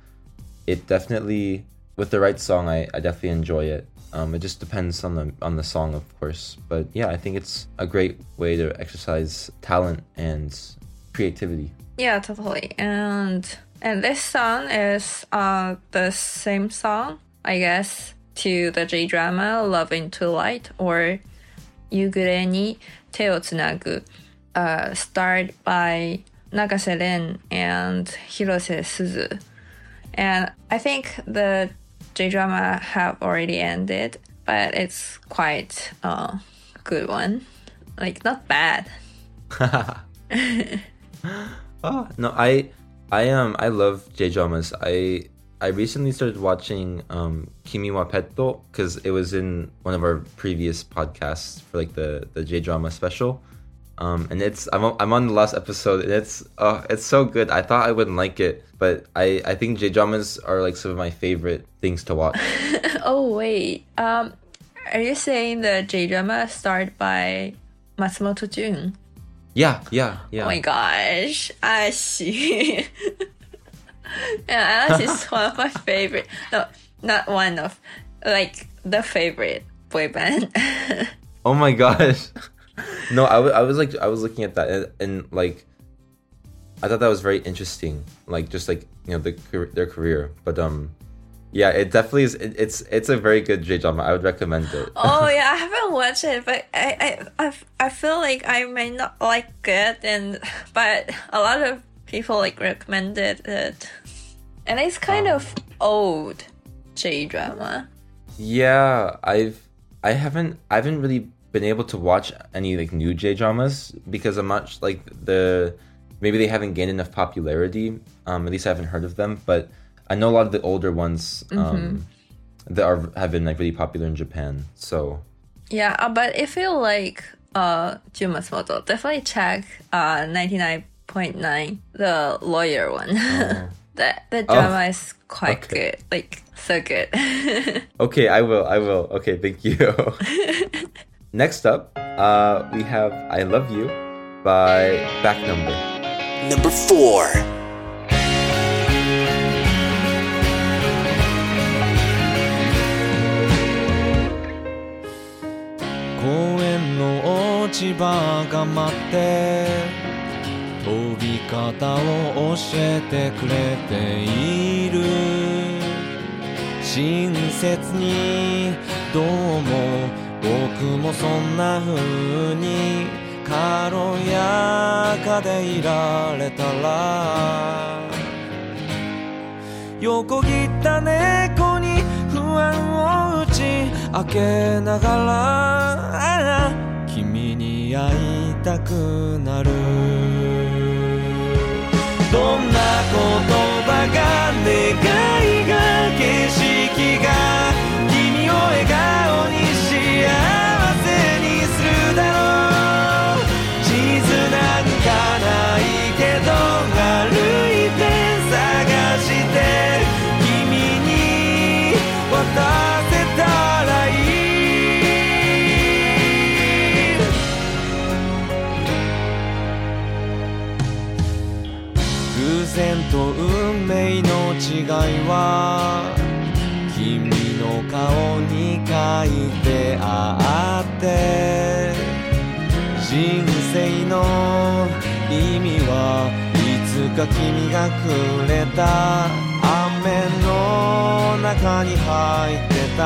[0.67, 1.65] it definitely
[1.97, 3.89] with the right song, I, I definitely enjoy it.
[4.13, 7.37] Um, it just depends on the on the song, of course, but yeah, I think
[7.37, 10.59] it's a great way to exercise talent and
[11.13, 11.71] creativity.
[11.99, 12.73] Yeah, totally.
[12.79, 13.45] And
[13.83, 19.93] and this song is uh the same song, I guess, to the J drama Love
[19.93, 21.19] into Light or
[21.90, 22.80] 夕暮れに
[23.12, 24.04] 手をつなぐ
[24.54, 26.22] uh, starred by
[26.52, 29.40] Nagase Ren and Hirose Suzu.
[30.14, 31.70] And I think the
[32.14, 36.40] J drama have already ended, but it's quite a
[36.84, 37.46] good one.
[37.98, 38.90] Like not bad.
[41.84, 42.70] Oh no, I
[43.12, 44.74] I um I love J dramas.
[44.82, 45.24] I
[45.61, 50.17] I recently started watching um Kimi wa Petto because it was in one of our
[50.37, 53.41] previous podcasts for like the the J drama special.
[53.99, 57.25] Um and it's I'm on, I'm on the last episode and it's oh it's so
[57.25, 57.51] good.
[57.51, 60.91] I thought I wouldn't like it, but I I think J dramas are like some
[60.91, 62.39] of my favorite things to watch.
[63.09, 64.33] Oh wait, um,
[64.93, 67.55] are you saying the J drama starred by
[67.97, 68.97] Matsumoto Jun?
[69.55, 70.43] yeah, yeah, yeah.
[70.43, 72.85] Oh my gosh, Arashi.
[74.49, 76.29] yeah, Arashi is one of my favorite.
[76.53, 76.67] No,
[77.03, 77.79] not one of,
[78.25, 80.51] like the favorite boy band.
[81.47, 82.27] Oh my gosh.
[83.13, 85.65] no, I wa- I was like I was looking at that and, and like
[86.83, 88.03] I thought that was very interesting.
[88.27, 89.31] Like just like, you know, the
[89.73, 90.33] their career.
[90.45, 90.91] But um
[91.53, 94.03] yeah, it definitely is it, it's it's a very good J drama.
[94.03, 94.91] I would recommend it.
[94.97, 98.91] oh yeah, I haven't watched it, but I, I I I feel like I may
[98.91, 100.41] not like it, and
[100.75, 103.91] but a lot of people like recommended it,
[104.67, 106.45] and it's kind of old
[106.95, 107.89] J drama.
[108.39, 109.61] Yeah, I've
[110.03, 114.37] I haven't I haven't really been able to watch any like new J dramas because
[114.37, 115.75] I'm not like the
[116.21, 117.99] maybe they haven't gained enough popularity.
[118.27, 119.69] Um, at least I haven't heard of them, but
[120.09, 122.07] I know a lot of the older ones um,
[122.67, 124.65] that are have been like really popular in Japan.
[124.75, 125.21] So
[125.71, 130.27] Yeah, uh, but if you like uh Jun Matsumoto, definitely check uh
[131.16, 133.08] 99.9, the lawyer one.
[133.96, 135.66] the the drama is quite Oh.
[135.66, 135.92] Okay.
[135.92, 135.96] good.
[136.12, 137.10] Like so good.
[138.00, 139.08] okay, I will, I will.
[139.20, 139.78] Okay, thank you.
[141.34, 143.88] Next up, uh, we have "I Love You"
[144.44, 145.76] by Back Number.
[146.50, 147.28] Number 4.
[156.22, 160.05] 公園の落ち葉が待って
[160.87, 161.99] 飛び方を
[162.55, 165.03] 教えてくれている。
[166.81, 168.73] 親切に
[169.13, 170.09] どうも
[170.41, 173.07] 僕もそんな風に
[173.45, 173.97] 軽
[174.31, 177.99] やかでいられたら。
[180.01, 186.71] 横切った猫に不安を打ち明けながら。
[187.09, 188.93] 君に会いたく
[189.43, 190.66] なる。
[193.17, 194.77] 葉が願
[195.45, 195.73] いが
[196.19, 197.66] 景色が
[223.17, 224.89] と運命の違い
[225.27, 226.13] は
[226.95, 228.93] 君の顔に書
[229.25, 231.95] いてあって
[233.01, 233.43] 人
[233.73, 234.15] 生の
[235.31, 236.57] 意味はい
[236.87, 238.05] つか君がく
[238.47, 239.29] れた。
[239.69, 243.01] 雨の中に入ってた。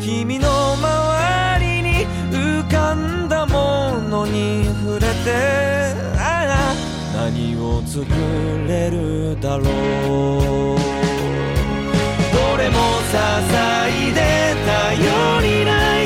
[0.00, 5.69] 君の周りに浮かんだものに触れて
[7.90, 8.06] 作
[8.68, 9.66] れるだろう。
[9.66, 9.70] ど
[12.56, 12.78] れも
[13.10, 15.99] 支えで頼りない。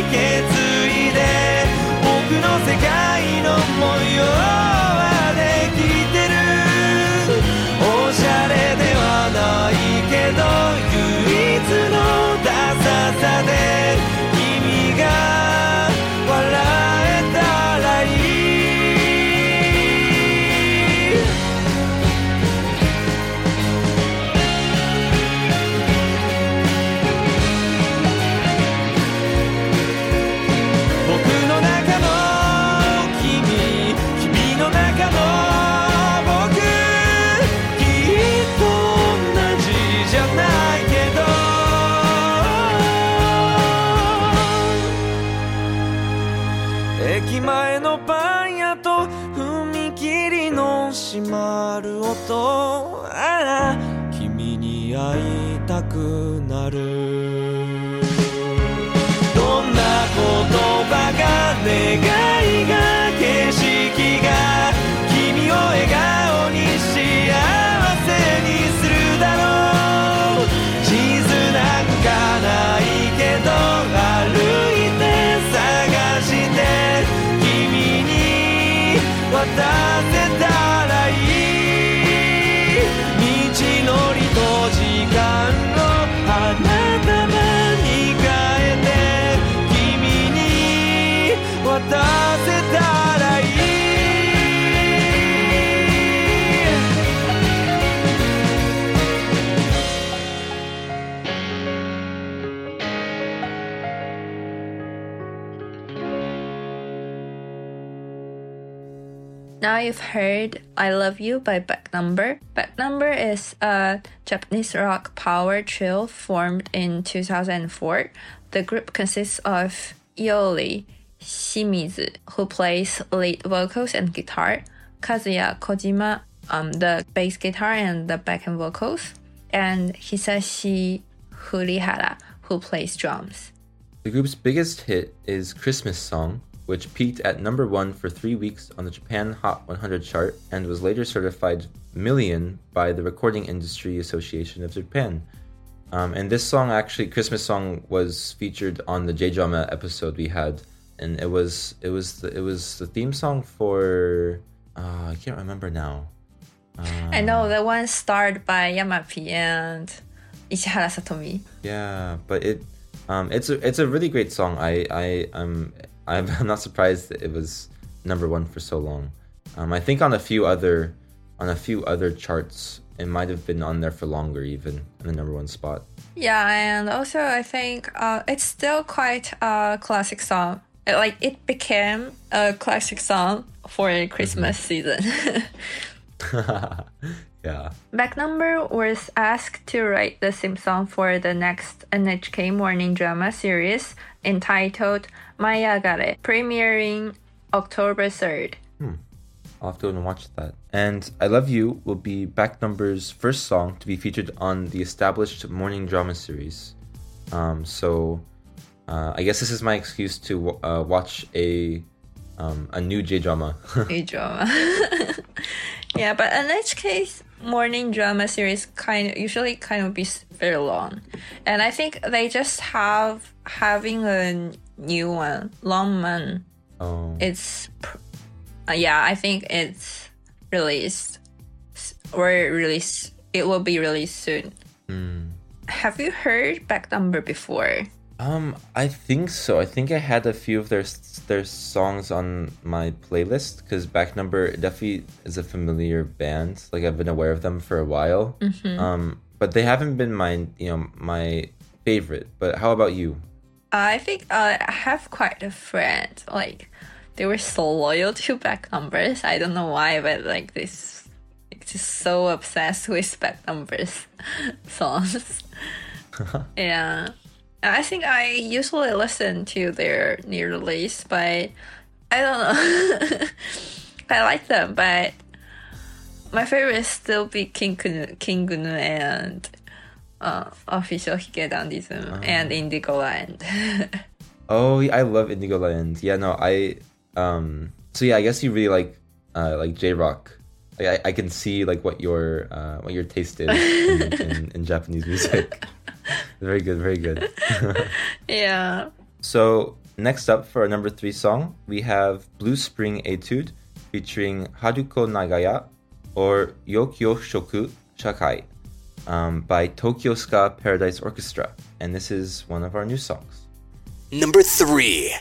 [109.65, 112.39] Now you've heard I Love You by Back Number.
[112.53, 118.11] Back Number is a Japanese rock power trio formed in 2004.
[118.51, 120.85] The group consists of Iyori
[121.19, 124.65] Shimizu, who plays lead vocals and guitar,
[125.01, 129.15] Kazuya Kojima, um, the bass guitar and the backing vocals,
[129.49, 131.01] and Hisashi
[131.33, 133.51] Kurihara, who plays drums.
[134.03, 138.71] The group's biggest hit is Christmas Song, which peaked at number one for three weeks
[138.79, 143.99] on the Japan Hot 100 chart and was later certified million by the Recording Industry
[143.99, 145.23] Association of Japan.
[145.93, 150.29] Um, and this song, actually, Christmas Song, was featured on the J Drama episode we
[150.29, 150.63] had
[150.99, 154.41] and it was it was the, it was the theme song for
[154.77, 156.09] uh, I can't remember now.
[156.79, 159.93] I know the one starred by Yamapi and
[160.51, 161.41] Ishihara Satomi.
[161.63, 162.63] Yeah, but it
[163.09, 164.59] um it's a it's a really great song.
[164.59, 165.73] I I I'm
[166.07, 167.69] I'm I'm not surprised that it was
[168.05, 169.11] number one for so long.
[169.57, 170.95] Um, I think on a few other
[171.39, 175.07] on a few other charts, it might have been on there for longer, even in
[175.07, 175.83] the number one spot.
[176.15, 180.61] Yeah, and also I think uh, it's still quite a classic song.
[180.87, 185.01] It, like it became a classic song for a Christmas season.
[187.45, 187.73] yeah.
[187.93, 193.31] Back number was asked to write the theme song for the next NHK morning drama
[193.31, 197.15] series entitled Maiagare, premiering
[197.53, 198.55] October 3rd.
[198.79, 198.95] Hmm.
[199.61, 200.55] I'll have to go and watch that.
[200.73, 204.83] And I Love You will be back number's first song to be featured on the
[204.83, 206.75] established morning drama series.
[207.33, 208.21] Um, so
[208.89, 211.83] uh, I guess this is my excuse to uh, watch a
[212.37, 213.57] um, a new J drama.
[213.89, 214.47] New drama.
[215.97, 221.01] yeah, but NHK's morning drama series kind of usually kind of be very long,
[221.47, 226.45] and I think they just have having a new one, Ranman.
[226.81, 227.69] oh, It's
[228.69, 230.09] uh, yeah, I think it's
[230.53, 231.19] released
[232.13, 234.53] or released It will be released soon.
[235.69, 237.83] Have you heard Back Number before?
[238.19, 239.59] Um, I think so.
[239.59, 240.85] I think I had a few of their
[241.27, 246.65] their songs on my playlist because Back Number definitely is a familiar band.
[246.73, 248.37] Like I've been aware of them for a while.
[248.79, 251.51] Um, but they haven't been my you know my
[251.85, 252.29] favorite.
[252.39, 253.21] But how about you?
[253.73, 256.23] I think uh, I have quite a friend.
[256.31, 256.71] Like
[257.17, 259.25] they were so loyal to back numbers.
[259.25, 261.09] I don't know why, but like this,
[261.51, 264.07] like, just so obsessed with back numbers
[264.69, 265.43] songs.
[266.57, 267.09] yeah,
[267.65, 271.51] I think I usually listen to their new release, but
[272.11, 273.27] I don't know.
[274.11, 275.15] I like them, but
[276.31, 279.49] my favorite still be King Gnu, King Gnu and
[280.21, 283.43] uh, official Hige Dandism and Indigo la End.
[284.47, 286.03] Oh, I love Indigo la End.
[286.03, 286.77] Yeah, no, I
[287.17, 289.01] um so yeah, I guess you really like
[289.35, 290.37] uh like J Rock.
[290.79, 294.53] Like, I, I can see like what your uh what your taste is in, in,
[294.55, 295.65] in Japanese music
[296.41, 297.31] very good, very good.
[298.29, 298.91] yeah.
[299.21, 303.53] So, next up for our number three song, we have Blue Spring Etude
[303.93, 305.65] featuring Haruko Nagaya
[306.15, 308.45] or Ryokuoushoku Shakai
[309.07, 311.53] um, by Tokyo Ska Paradise Orchestra.
[311.81, 313.47] And this is one of our new songs.
[314.11, 315.13] Number three.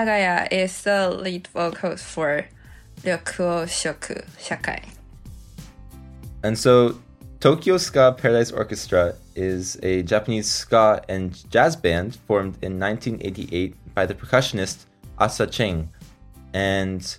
[0.00, 2.46] Nagaya is the lead vocals for
[3.02, 4.82] Ryokuoushoku Shakai.
[6.42, 6.98] And so,
[7.40, 14.06] Tokyo Ska Paradise Orchestra is a Japanese ska and jazz band formed in 1988 by
[14.06, 14.86] the percussionist
[15.18, 15.90] ASA-CHANG
[16.54, 17.18] and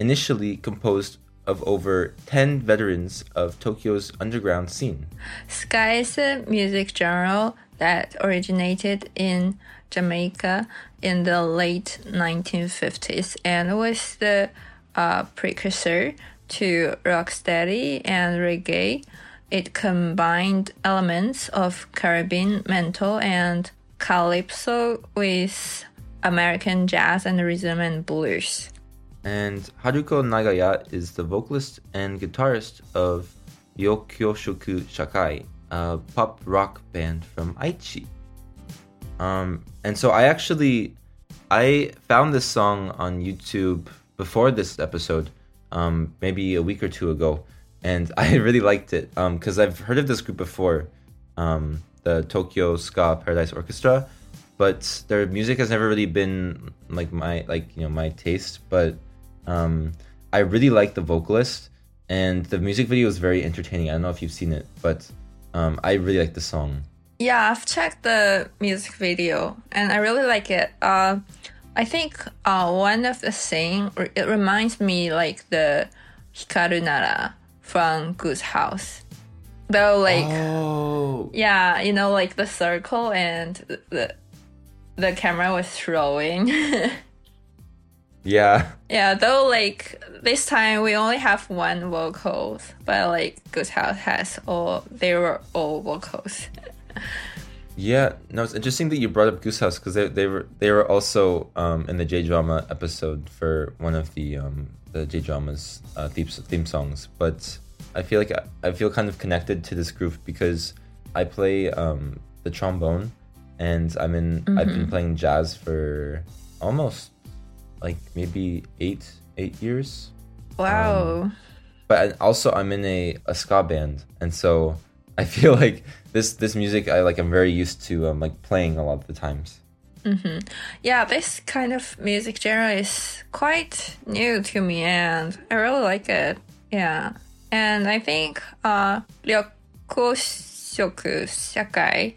[0.00, 5.06] initially composed of over 10 veterans of Tokyo's underground scene.
[5.46, 9.56] Ska is a music genre that originated in
[9.90, 10.68] Jamaica
[11.02, 14.50] in the late 1950s and was the
[14.94, 16.14] uh, precursor
[16.48, 19.04] to rocksteady and reggae.
[19.50, 25.84] It combined elements of Caribbean mento and calypso with
[26.22, 28.70] American jazz and rhythm and blues.
[29.24, 33.32] And Haruko Nagaya is the vocalist and guitarist of
[33.78, 38.06] Ryokuoushoku Shakai, a pop rock band from Aichi.
[39.18, 40.94] Um, and so I actually
[41.50, 43.86] I found this song on YouTube
[44.16, 45.30] before this episode,
[45.72, 47.44] um, maybe a week or two ago,
[47.82, 50.88] and I really liked it because I've heard of this group before,
[51.36, 54.08] um, the Tokyo Ska Paradise Orchestra,
[54.58, 58.60] but their music has never really been like my like you know my taste.
[58.68, 58.96] But
[59.46, 59.92] um,
[60.32, 61.70] I really like the vocalist,
[62.08, 63.88] and the music video is very entertaining.
[63.88, 65.08] I don't know if you've seen it, but
[65.54, 66.82] um, I really like the song.
[67.18, 70.70] Yeah, I've checked the music video and I really like it.
[70.82, 71.20] Uh,
[71.74, 75.88] I think uh, one of the thing it reminds me like the
[76.34, 79.02] Hikaru Nara from Goose House.
[79.68, 83.56] Though like Oh, yeah, you know like the circle and
[83.90, 84.14] the
[84.96, 86.48] the camera was throwing.
[88.24, 88.72] yeah.
[88.88, 94.38] yeah, though like this time we only have one vocals, but like Goose House has
[94.46, 96.46] all they were all vocals.
[97.76, 100.70] Yeah, no, it's interesting that you brought up Goose House because they, they were they
[100.70, 105.20] were also um, in the J drama episode for one of the um, the J
[105.20, 107.08] dramas uh, theme theme songs.
[107.18, 107.58] But
[107.94, 110.72] I feel like I, I feel kind of connected to this group because
[111.14, 113.12] I play um, the trombone,
[113.58, 116.24] and I'm in I've been playing jazz for
[116.62, 117.10] almost
[117.82, 120.12] like maybe eight eight years.
[120.56, 121.30] Wow.
[121.88, 124.78] but also I'm in a, a ska band, and so
[125.18, 128.78] I feel like this this music I like I'm very used to um, like playing
[128.78, 129.60] a lot of the times.
[130.82, 136.08] yeah, this kind of music genre is quite new to me and I really like
[136.08, 136.38] it.
[136.70, 137.14] Yeah.
[137.50, 142.16] And I think uh Ryokuoushoku Shakai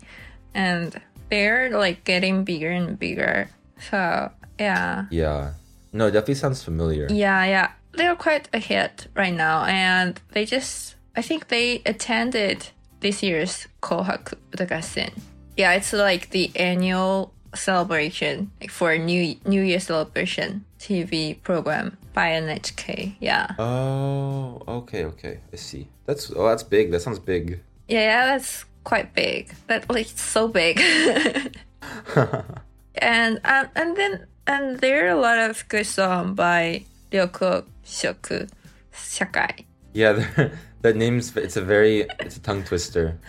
[0.53, 3.49] and they're like getting bigger and bigger.
[3.89, 5.05] So yeah.
[5.09, 5.53] Yeah,
[5.93, 7.07] no, it definitely sounds familiar.
[7.09, 7.71] Yeah, yeah.
[7.93, 12.69] They're quite a hit right now and they just I think they attended
[12.99, 15.11] this year's Kohaku Utagassen.
[15.57, 22.29] Yeah, it's like the annual celebration like for New New Year celebration TV program by
[22.29, 23.15] NHK.
[23.19, 23.55] Yeah.
[23.57, 25.87] Oh, okay, okay, I see.
[26.05, 26.91] That's oh, that's big.
[26.91, 27.59] That sounds big.
[27.87, 29.53] Yeah, yeah, that's quite big.
[29.67, 30.79] That like so big.
[32.95, 38.49] and um, and then and there are a lot of good songs by Ryoko Shoku
[38.93, 39.65] Shakai.
[39.93, 40.23] Yeah,
[40.81, 43.19] that name's it's a very it's a tongue twister.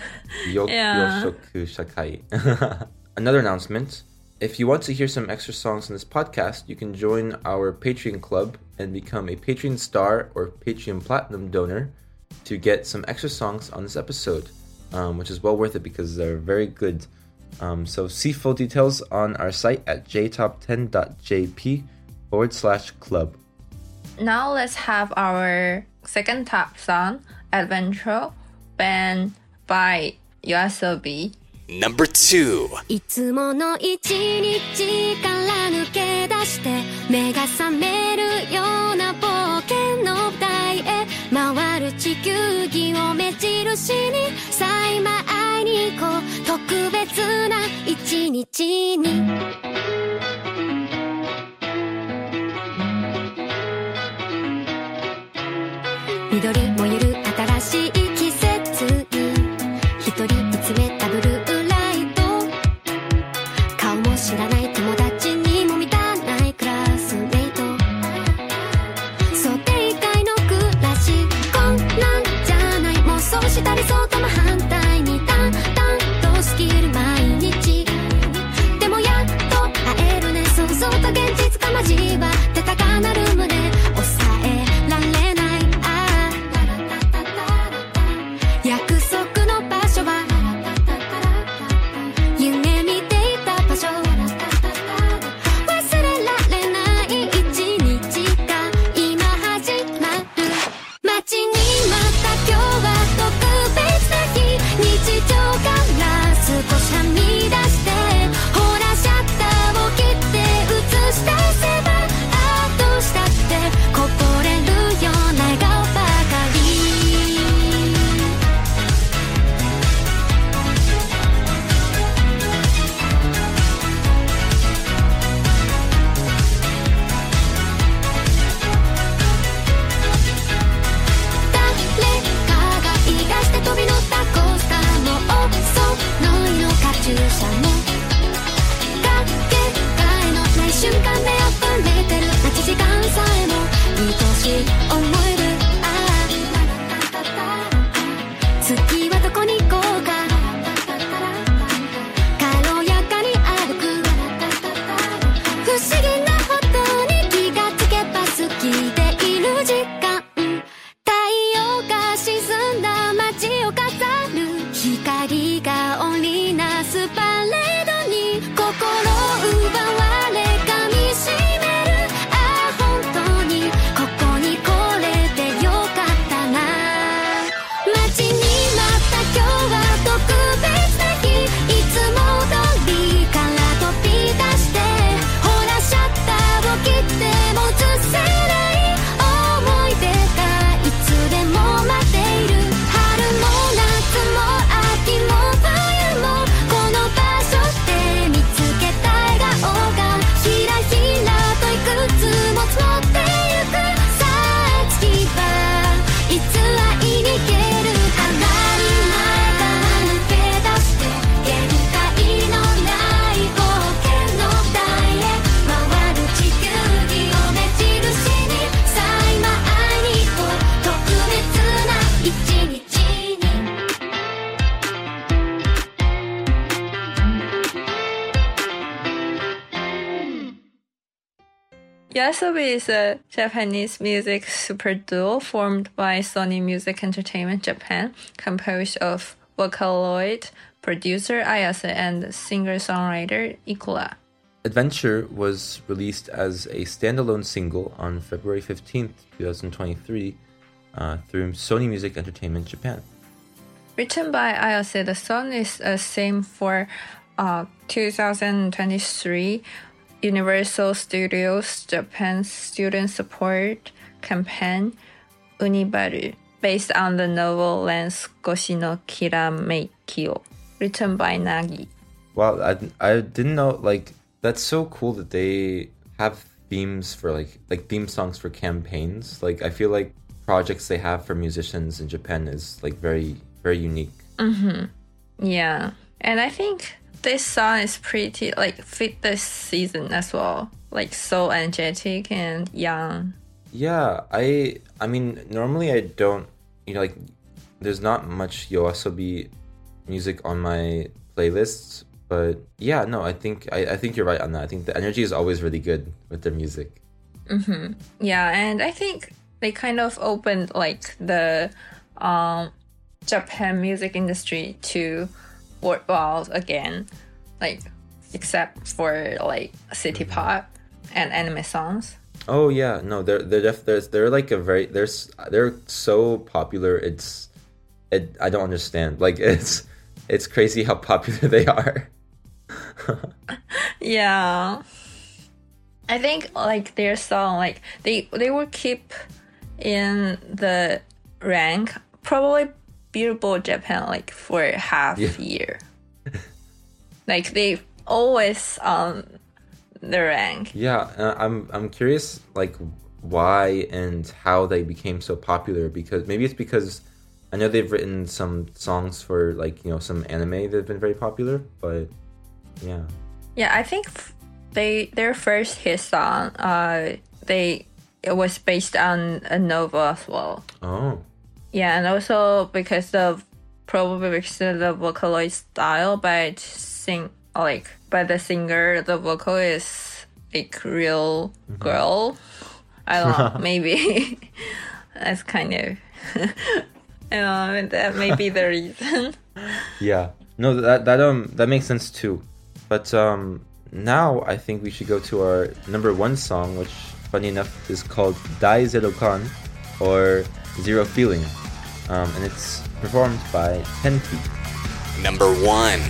[0.48, 1.22] Yeah.
[1.22, 2.88] Yoshoku Shakai.
[3.16, 4.02] Another announcement.
[4.40, 7.72] If you want to hear some extra songs on this podcast, you can join our
[7.72, 11.92] Patreon club and become a Patreon star or Patreon platinum donor
[12.44, 14.48] to get some extra songs on this episode,
[14.94, 17.06] um, which is well worth it because they're very good.
[17.60, 21.82] Um, so see full details on our site at jtop10.jp
[22.30, 23.36] forward slash club.
[24.20, 27.22] Now let's have our second top song,
[27.52, 28.30] Adventure,
[28.76, 29.32] band
[29.66, 31.32] by YOASOBI.
[31.68, 32.68] Number two.
[32.88, 50.09] いつもの一日から抜け出して目が覚めるような冒険の舞台へ回る地球儀を目印にさあ今会いに行こう特別な一日に
[232.60, 240.50] is a Japanese music super duo formed by Sony Music Entertainment Japan, composed of Vocaloid,
[240.82, 244.14] producer Ayase, and singer-songwriter Ikura.
[244.64, 250.36] Adventure was released as a standalone single on February 15th, 2023,
[250.96, 253.02] uh, through Sony Music Entertainment Japan.
[253.96, 256.88] Written by Ayase, the song is a theme for
[257.38, 259.62] uh, 2023
[260.22, 264.96] Universal Studios Japan Student Support Campaign
[265.58, 270.42] Unibaru, based on the novel Lens Goshi no Kirameikyo,
[270.78, 271.88] written by Nagi.
[272.34, 277.58] Wow, I, I didn't know, like, that's so cool that they have themes for, like,
[277.68, 279.42] like theme songs for campaigns.
[279.42, 280.14] Like, I feel like
[280.46, 284.12] projects they have for musicians in Japan is, like, very, very unique.
[284.38, 284.86] Mm-hmm.
[285.44, 290.70] Yeah, and I think this song is pretty like fit this season as well.
[290.90, 293.34] Like so energetic and young.
[293.72, 296.46] Yeah, I I mean normally I don't
[296.86, 297.16] you know like
[297.80, 299.48] there's not much Yoasobi
[300.06, 304.52] music on my playlists, but yeah, no, I think I, I think you're right on
[304.52, 304.62] that.
[304.62, 307.00] I think the energy is always really good with their music.
[308.20, 311.70] Yeah, and I think they kind of opened like the
[312.18, 312.70] um
[313.26, 315.28] Japan music industry to
[315.82, 317.06] world again.
[317.60, 317.82] Like
[318.32, 320.70] except for like city pop
[321.14, 322.16] and anime songs.
[322.48, 325.08] Oh yeah, no, they're they're def- they're, they're like a very they're
[325.50, 326.96] they're so popular.
[326.98, 327.48] It's
[328.10, 329.20] it I don't understand.
[329.20, 329.84] Like it's
[330.28, 332.08] it's crazy how popular they are.
[334.00, 334.82] Yeah.
[336.08, 339.12] I think like their song like they they will keep
[339.78, 341.00] in the
[341.40, 342.68] rank probably
[343.12, 345.36] Billboard Japan like for half Yeah.
[345.38, 345.78] year.
[347.26, 349.38] like they always on
[350.00, 350.72] the rank.
[350.74, 352.76] Yeah, uh, I'm I'm curious like
[353.20, 357.02] why and how they became so popular because maybe it's because
[357.52, 361.00] I know they've written some songs for like you know some anime that have been
[361.00, 362.08] very popular, but
[362.82, 363.02] yeah.
[363.56, 364.32] Yeah, I think f-
[364.72, 367.16] they their first hit song uh
[367.46, 367.86] they
[368.22, 370.64] it was based on a novel as well.
[370.82, 371.20] Oh,
[371.72, 373.44] Yeah, and also because of
[373.86, 380.26] probably because of the vocaloid style, but sing like by the singer, the vocal is
[380.54, 382.36] like real girl.
[383.06, 384.38] I don't know, maybe
[385.14, 385.98] that's kind of.
[387.32, 389.34] I don't know, that may be the reason.
[390.00, 390.30] yeah.
[390.58, 392.42] No, that that um that makes sense too.
[392.88, 396.92] But um now I think we should go to our number one song, which
[397.30, 399.48] funny enough is called Dai Zero Kan
[400.00, 400.44] or
[400.82, 401.44] Zero Feeling,
[402.08, 405.22] um, and it's performed by Ten Feet.
[405.22, 406.00] Number one.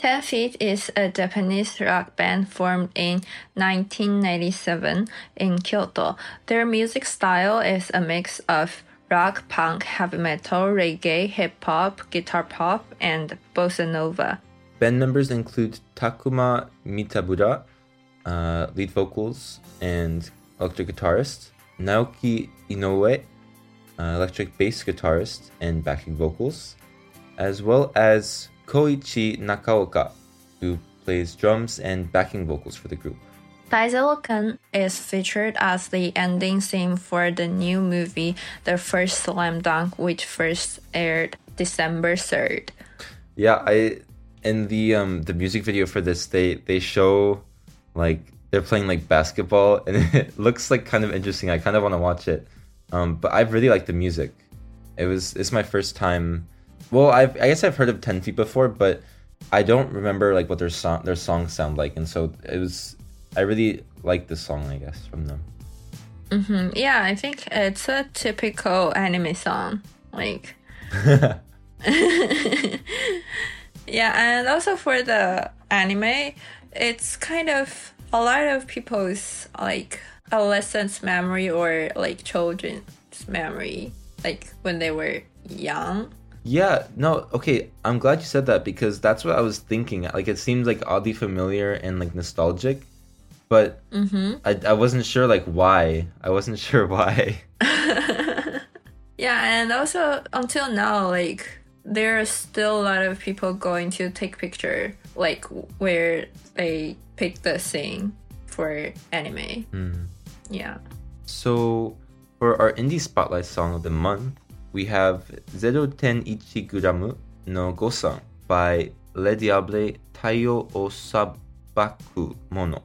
[0.00, 3.20] Ten Feet is a Japanese rock band formed in
[3.52, 6.16] 1997 in Kyoto.
[6.46, 12.44] Their music style is a mix of rock, punk, heavy metal, reggae, hip hop, guitar
[12.44, 14.40] pop, and bossa nova.
[14.78, 17.64] Band members include Takuma Mitamura,
[18.24, 23.22] uh, lead vocals and electric guitarist, Naoki Inoue,
[23.98, 26.76] uh, electric bass guitarist and backing vocals,
[27.36, 30.12] as well as Koichi Nakaoka,
[30.60, 33.16] who plays drums and backing vocals for the group.
[33.68, 39.26] Dai Zero Kan is featured as the ending theme for the new movie The First
[39.26, 42.70] Slam Dunk, which first aired December 3rd.
[43.34, 44.02] Yeah, I
[44.44, 47.42] in the um the music video for this they they show
[47.94, 51.50] like they're playing like basketball and it looks like kind of interesting.
[51.50, 52.46] I kind of want to watch it.
[52.92, 54.30] Um but I really like the music.
[54.96, 56.46] It was it's my first time
[56.90, 59.02] well, I've, I guess I've heard of Ten Feet before, but
[59.52, 62.96] I don't remember like what their song their songs sound like, and so it was.
[63.36, 65.40] I really like this song, I guess, from them.
[66.32, 69.82] hmm Yeah, I think it's a typical anime song.
[70.12, 70.56] Like,
[73.86, 76.32] yeah, and also for the anime,
[76.72, 80.00] it's kind of a lot of people's like
[80.32, 82.82] adolescence memory or like children's
[83.28, 83.92] memory,
[84.24, 86.12] like when they were young.
[86.50, 87.70] Yeah, no, okay.
[87.84, 90.02] I'm glad you said that because that's what I was thinking.
[90.02, 92.82] Like, it seems like oddly familiar and like nostalgic,
[93.48, 94.34] but mm-hmm.
[94.44, 96.08] I, I wasn't sure like why.
[96.20, 97.42] I wasn't sure why.
[99.20, 104.08] Yeah, and also until now, like there are still a lot of people going to
[104.08, 105.44] take picture, like
[105.76, 106.24] where
[106.54, 108.16] they pick the scene
[108.46, 109.66] for anime.
[109.70, 109.92] Hmm.
[110.48, 110.78] Yeah.
[111.26, 111.98] So,
[112.38, 114.39] for our indie spotlight song of the month,
[114.72, 115.24] we have
[115.56, 117.16] 0.10
[117.46, 121.28] no gosan by Le Diable 太陽を裁
[122.14, 122.82] くもの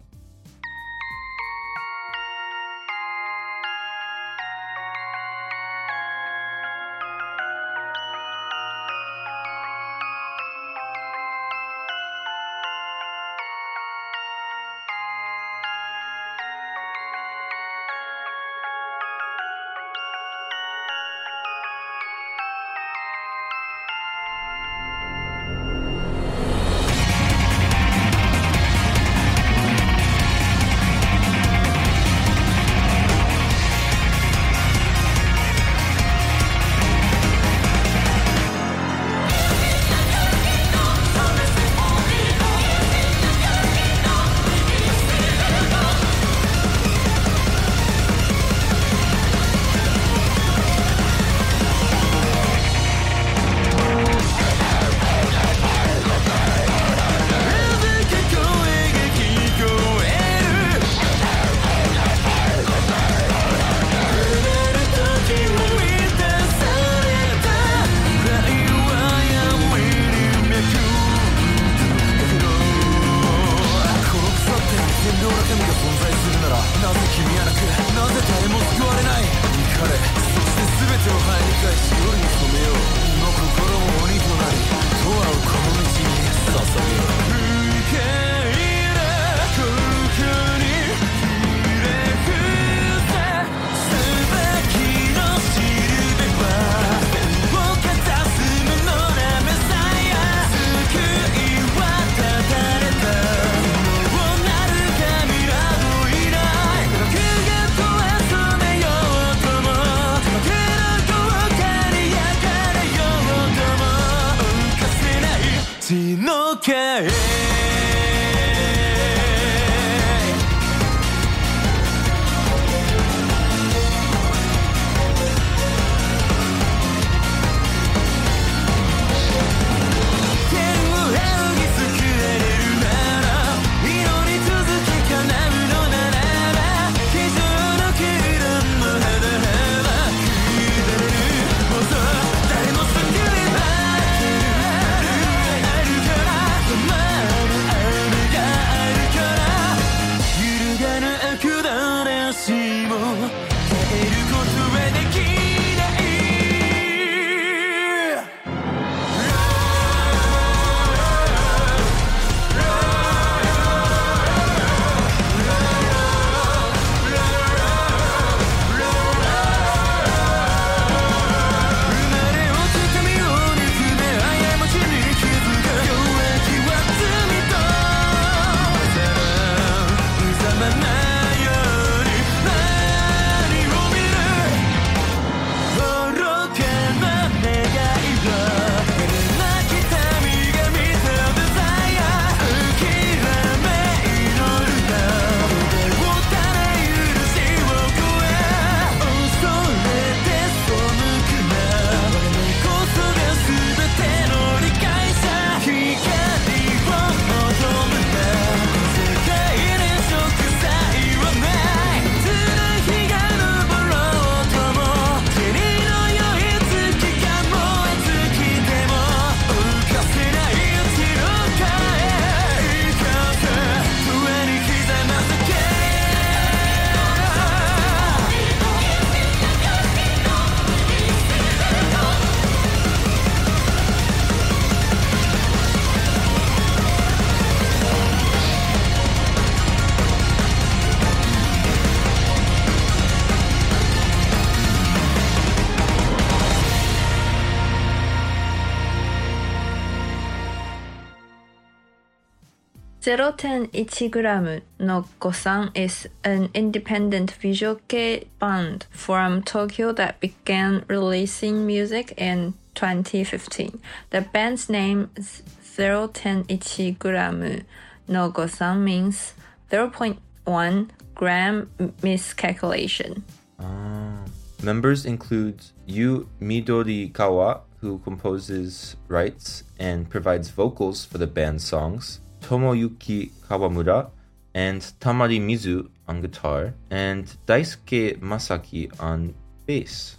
[253.36, 262.14] 4.1g no Gosan is an independent visual kei band from Tokyo that began releasing music
[262.18, 263.82] in 2015.
[264.12, 267.66] The band's name 0.1g
[268.08, 269.34] no Gosan means
[269.70, 271.70] 0.1 gram
[272.02, 273.26] miscalculation.
[273.60, 274.22] Ah.
[274.64, 282.20] Members include Yu Midori Kawa, who composes, writes, and provides vocals for the band's songs,
[282.46, 284.10] Tomoyuki Kawamura,
[284.54, 289.34] and Tamari Mizu on guitar, and Daisuke Masaki on
[289.66, 290.18] bass.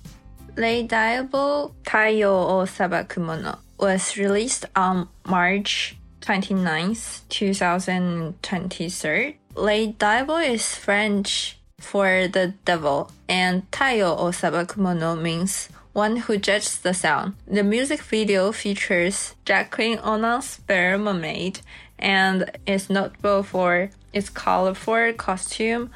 [0.56, 9.36] Le Diable Taiyo o Sabakumono was released on March 29th, 2023.
[9.54, 16.80] Le Diable is French for the devil, and Taiyo o Sabakumono means one who judges
[16.80, 17.34] the sound.
[17.46, 21.60] The music video features Jacqueline Onan's Bear Mermaid
[21.98, 25.90] and is notable for its colorful costume,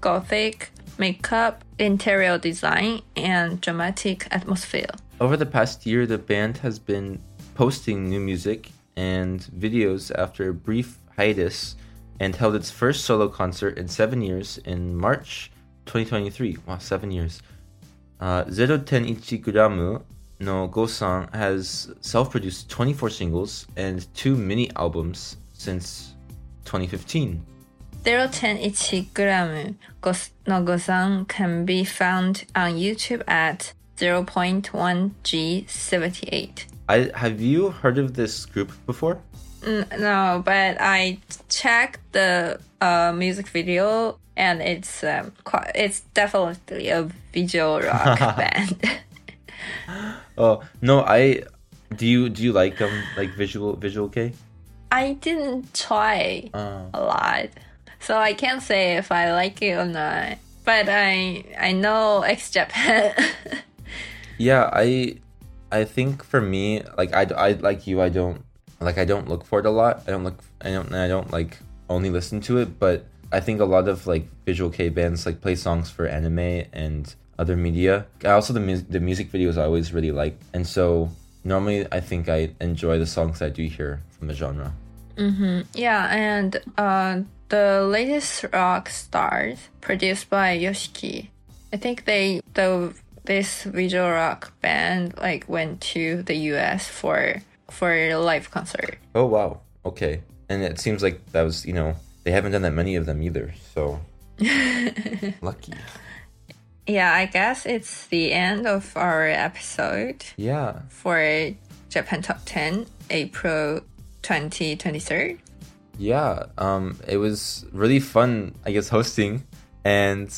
[0.00, 4.90] gothic makeup, interior design, and dramatic atmosphere.
[5.20, 7.20] Over the past year, the band has been
[7.54, 11.76] posting new music and videos after a brief hiatus
[12.18, 15.50] and held its first solo concert in seven years in March
[15.86, 16.58] 2023.
[16.66, 17.42] Wow, seven years.
[18.20, 20.02] Uh, 0.1 Gramu
[20.40, 26.14] no Gosan has self produced 24 singles and two mini albums since
[26.64, 27.44] 2015.
[28.02, 36.64] 0.1g no Gosan can be found on YouTube at 0.1g78.
[36.88, 39.20] I, have you heard of this group before?
[39.64, 41.18] No, but I
[41.50, 49.02] checked the uh, music video and it's um, quite, it's definitely a visual rock band.
[50.40, 51.44] Oh no, I
[51.94, 54.32] do you do you like um like visual visual kei?
[54.90, 57.48] I didn't try Uh, a lot,
[58.00, 60.38] so I can't say if I like it or not.
[60.64, 63.12] But I I know X Japan.
[64.38, 65.20] yeah, I
[65.70, 68.40] I think for me like I, I like you I don't
[68.80, 70.08] like I don't look for it a lot.
[70.08, 71.58] I don't look I don't I don't like
[71.92, 75.44] only listen to it, but I think a lot of like visual kei bands like
[75.44, 78.06] play songs for anime and other media.
[78.24, 81.08] Also the mu- the music videos I always really like, and so
[81.42, 84.72] normally I think I enjoy the songs I do hear from the genre.
[85.74, 91.28] yeah, and uh, the latest rock stars produced by Yoshiki.
[91.72, 92.92] I think they the
[93.24, 96.88] this visual rock band like went to the U.S.
[96.88, 98.98] for for a live concert.
[99.14, 102.72] Oh wow, okay, and it seems like that was you know they haven't done that
[102.76, 104.00] many of them either, so
[105.40, 105.74] lucky.
[106.90, 111.16] Yeah, I guess it's the end of our episode Yeah, for
[111.88, 113.80] Japan Top 10, April
[114.22, 115.38] 2023.
[115.98, 116.46] yeah.
[116.58, 119.44] Um, it was really fun, I guess, hosting
[119.84, 120.28] and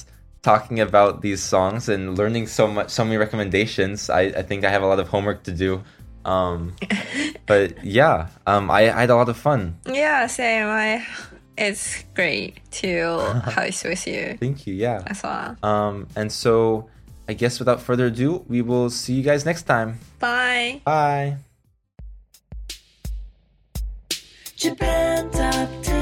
[0.43, 4.11] talking about these songs and learning so much, so many recommendations.
[4.11, 5.83] I, I think I have a lot of homework to do.
[6.25, 6.75] Um,
[7.47, 9.79] but yeah, um, I, I had a lot of fun.
[9.87, 10.67] Yeah, same.
[10.67, 11.07] I,
[11.57, 14.75] it's great to host with you Thank you.
[14.75, 15.03] Yeah.
[15.07, 15.57] as well.
[15.63, 16.89] Um, and so
[17.29, 19.99] I guess without further ado, we will see you guys next time.
[20.19, 20.81] Bye.
[20.85, 21.37] Bye.
[24.57, 26.02] Japan Top 10,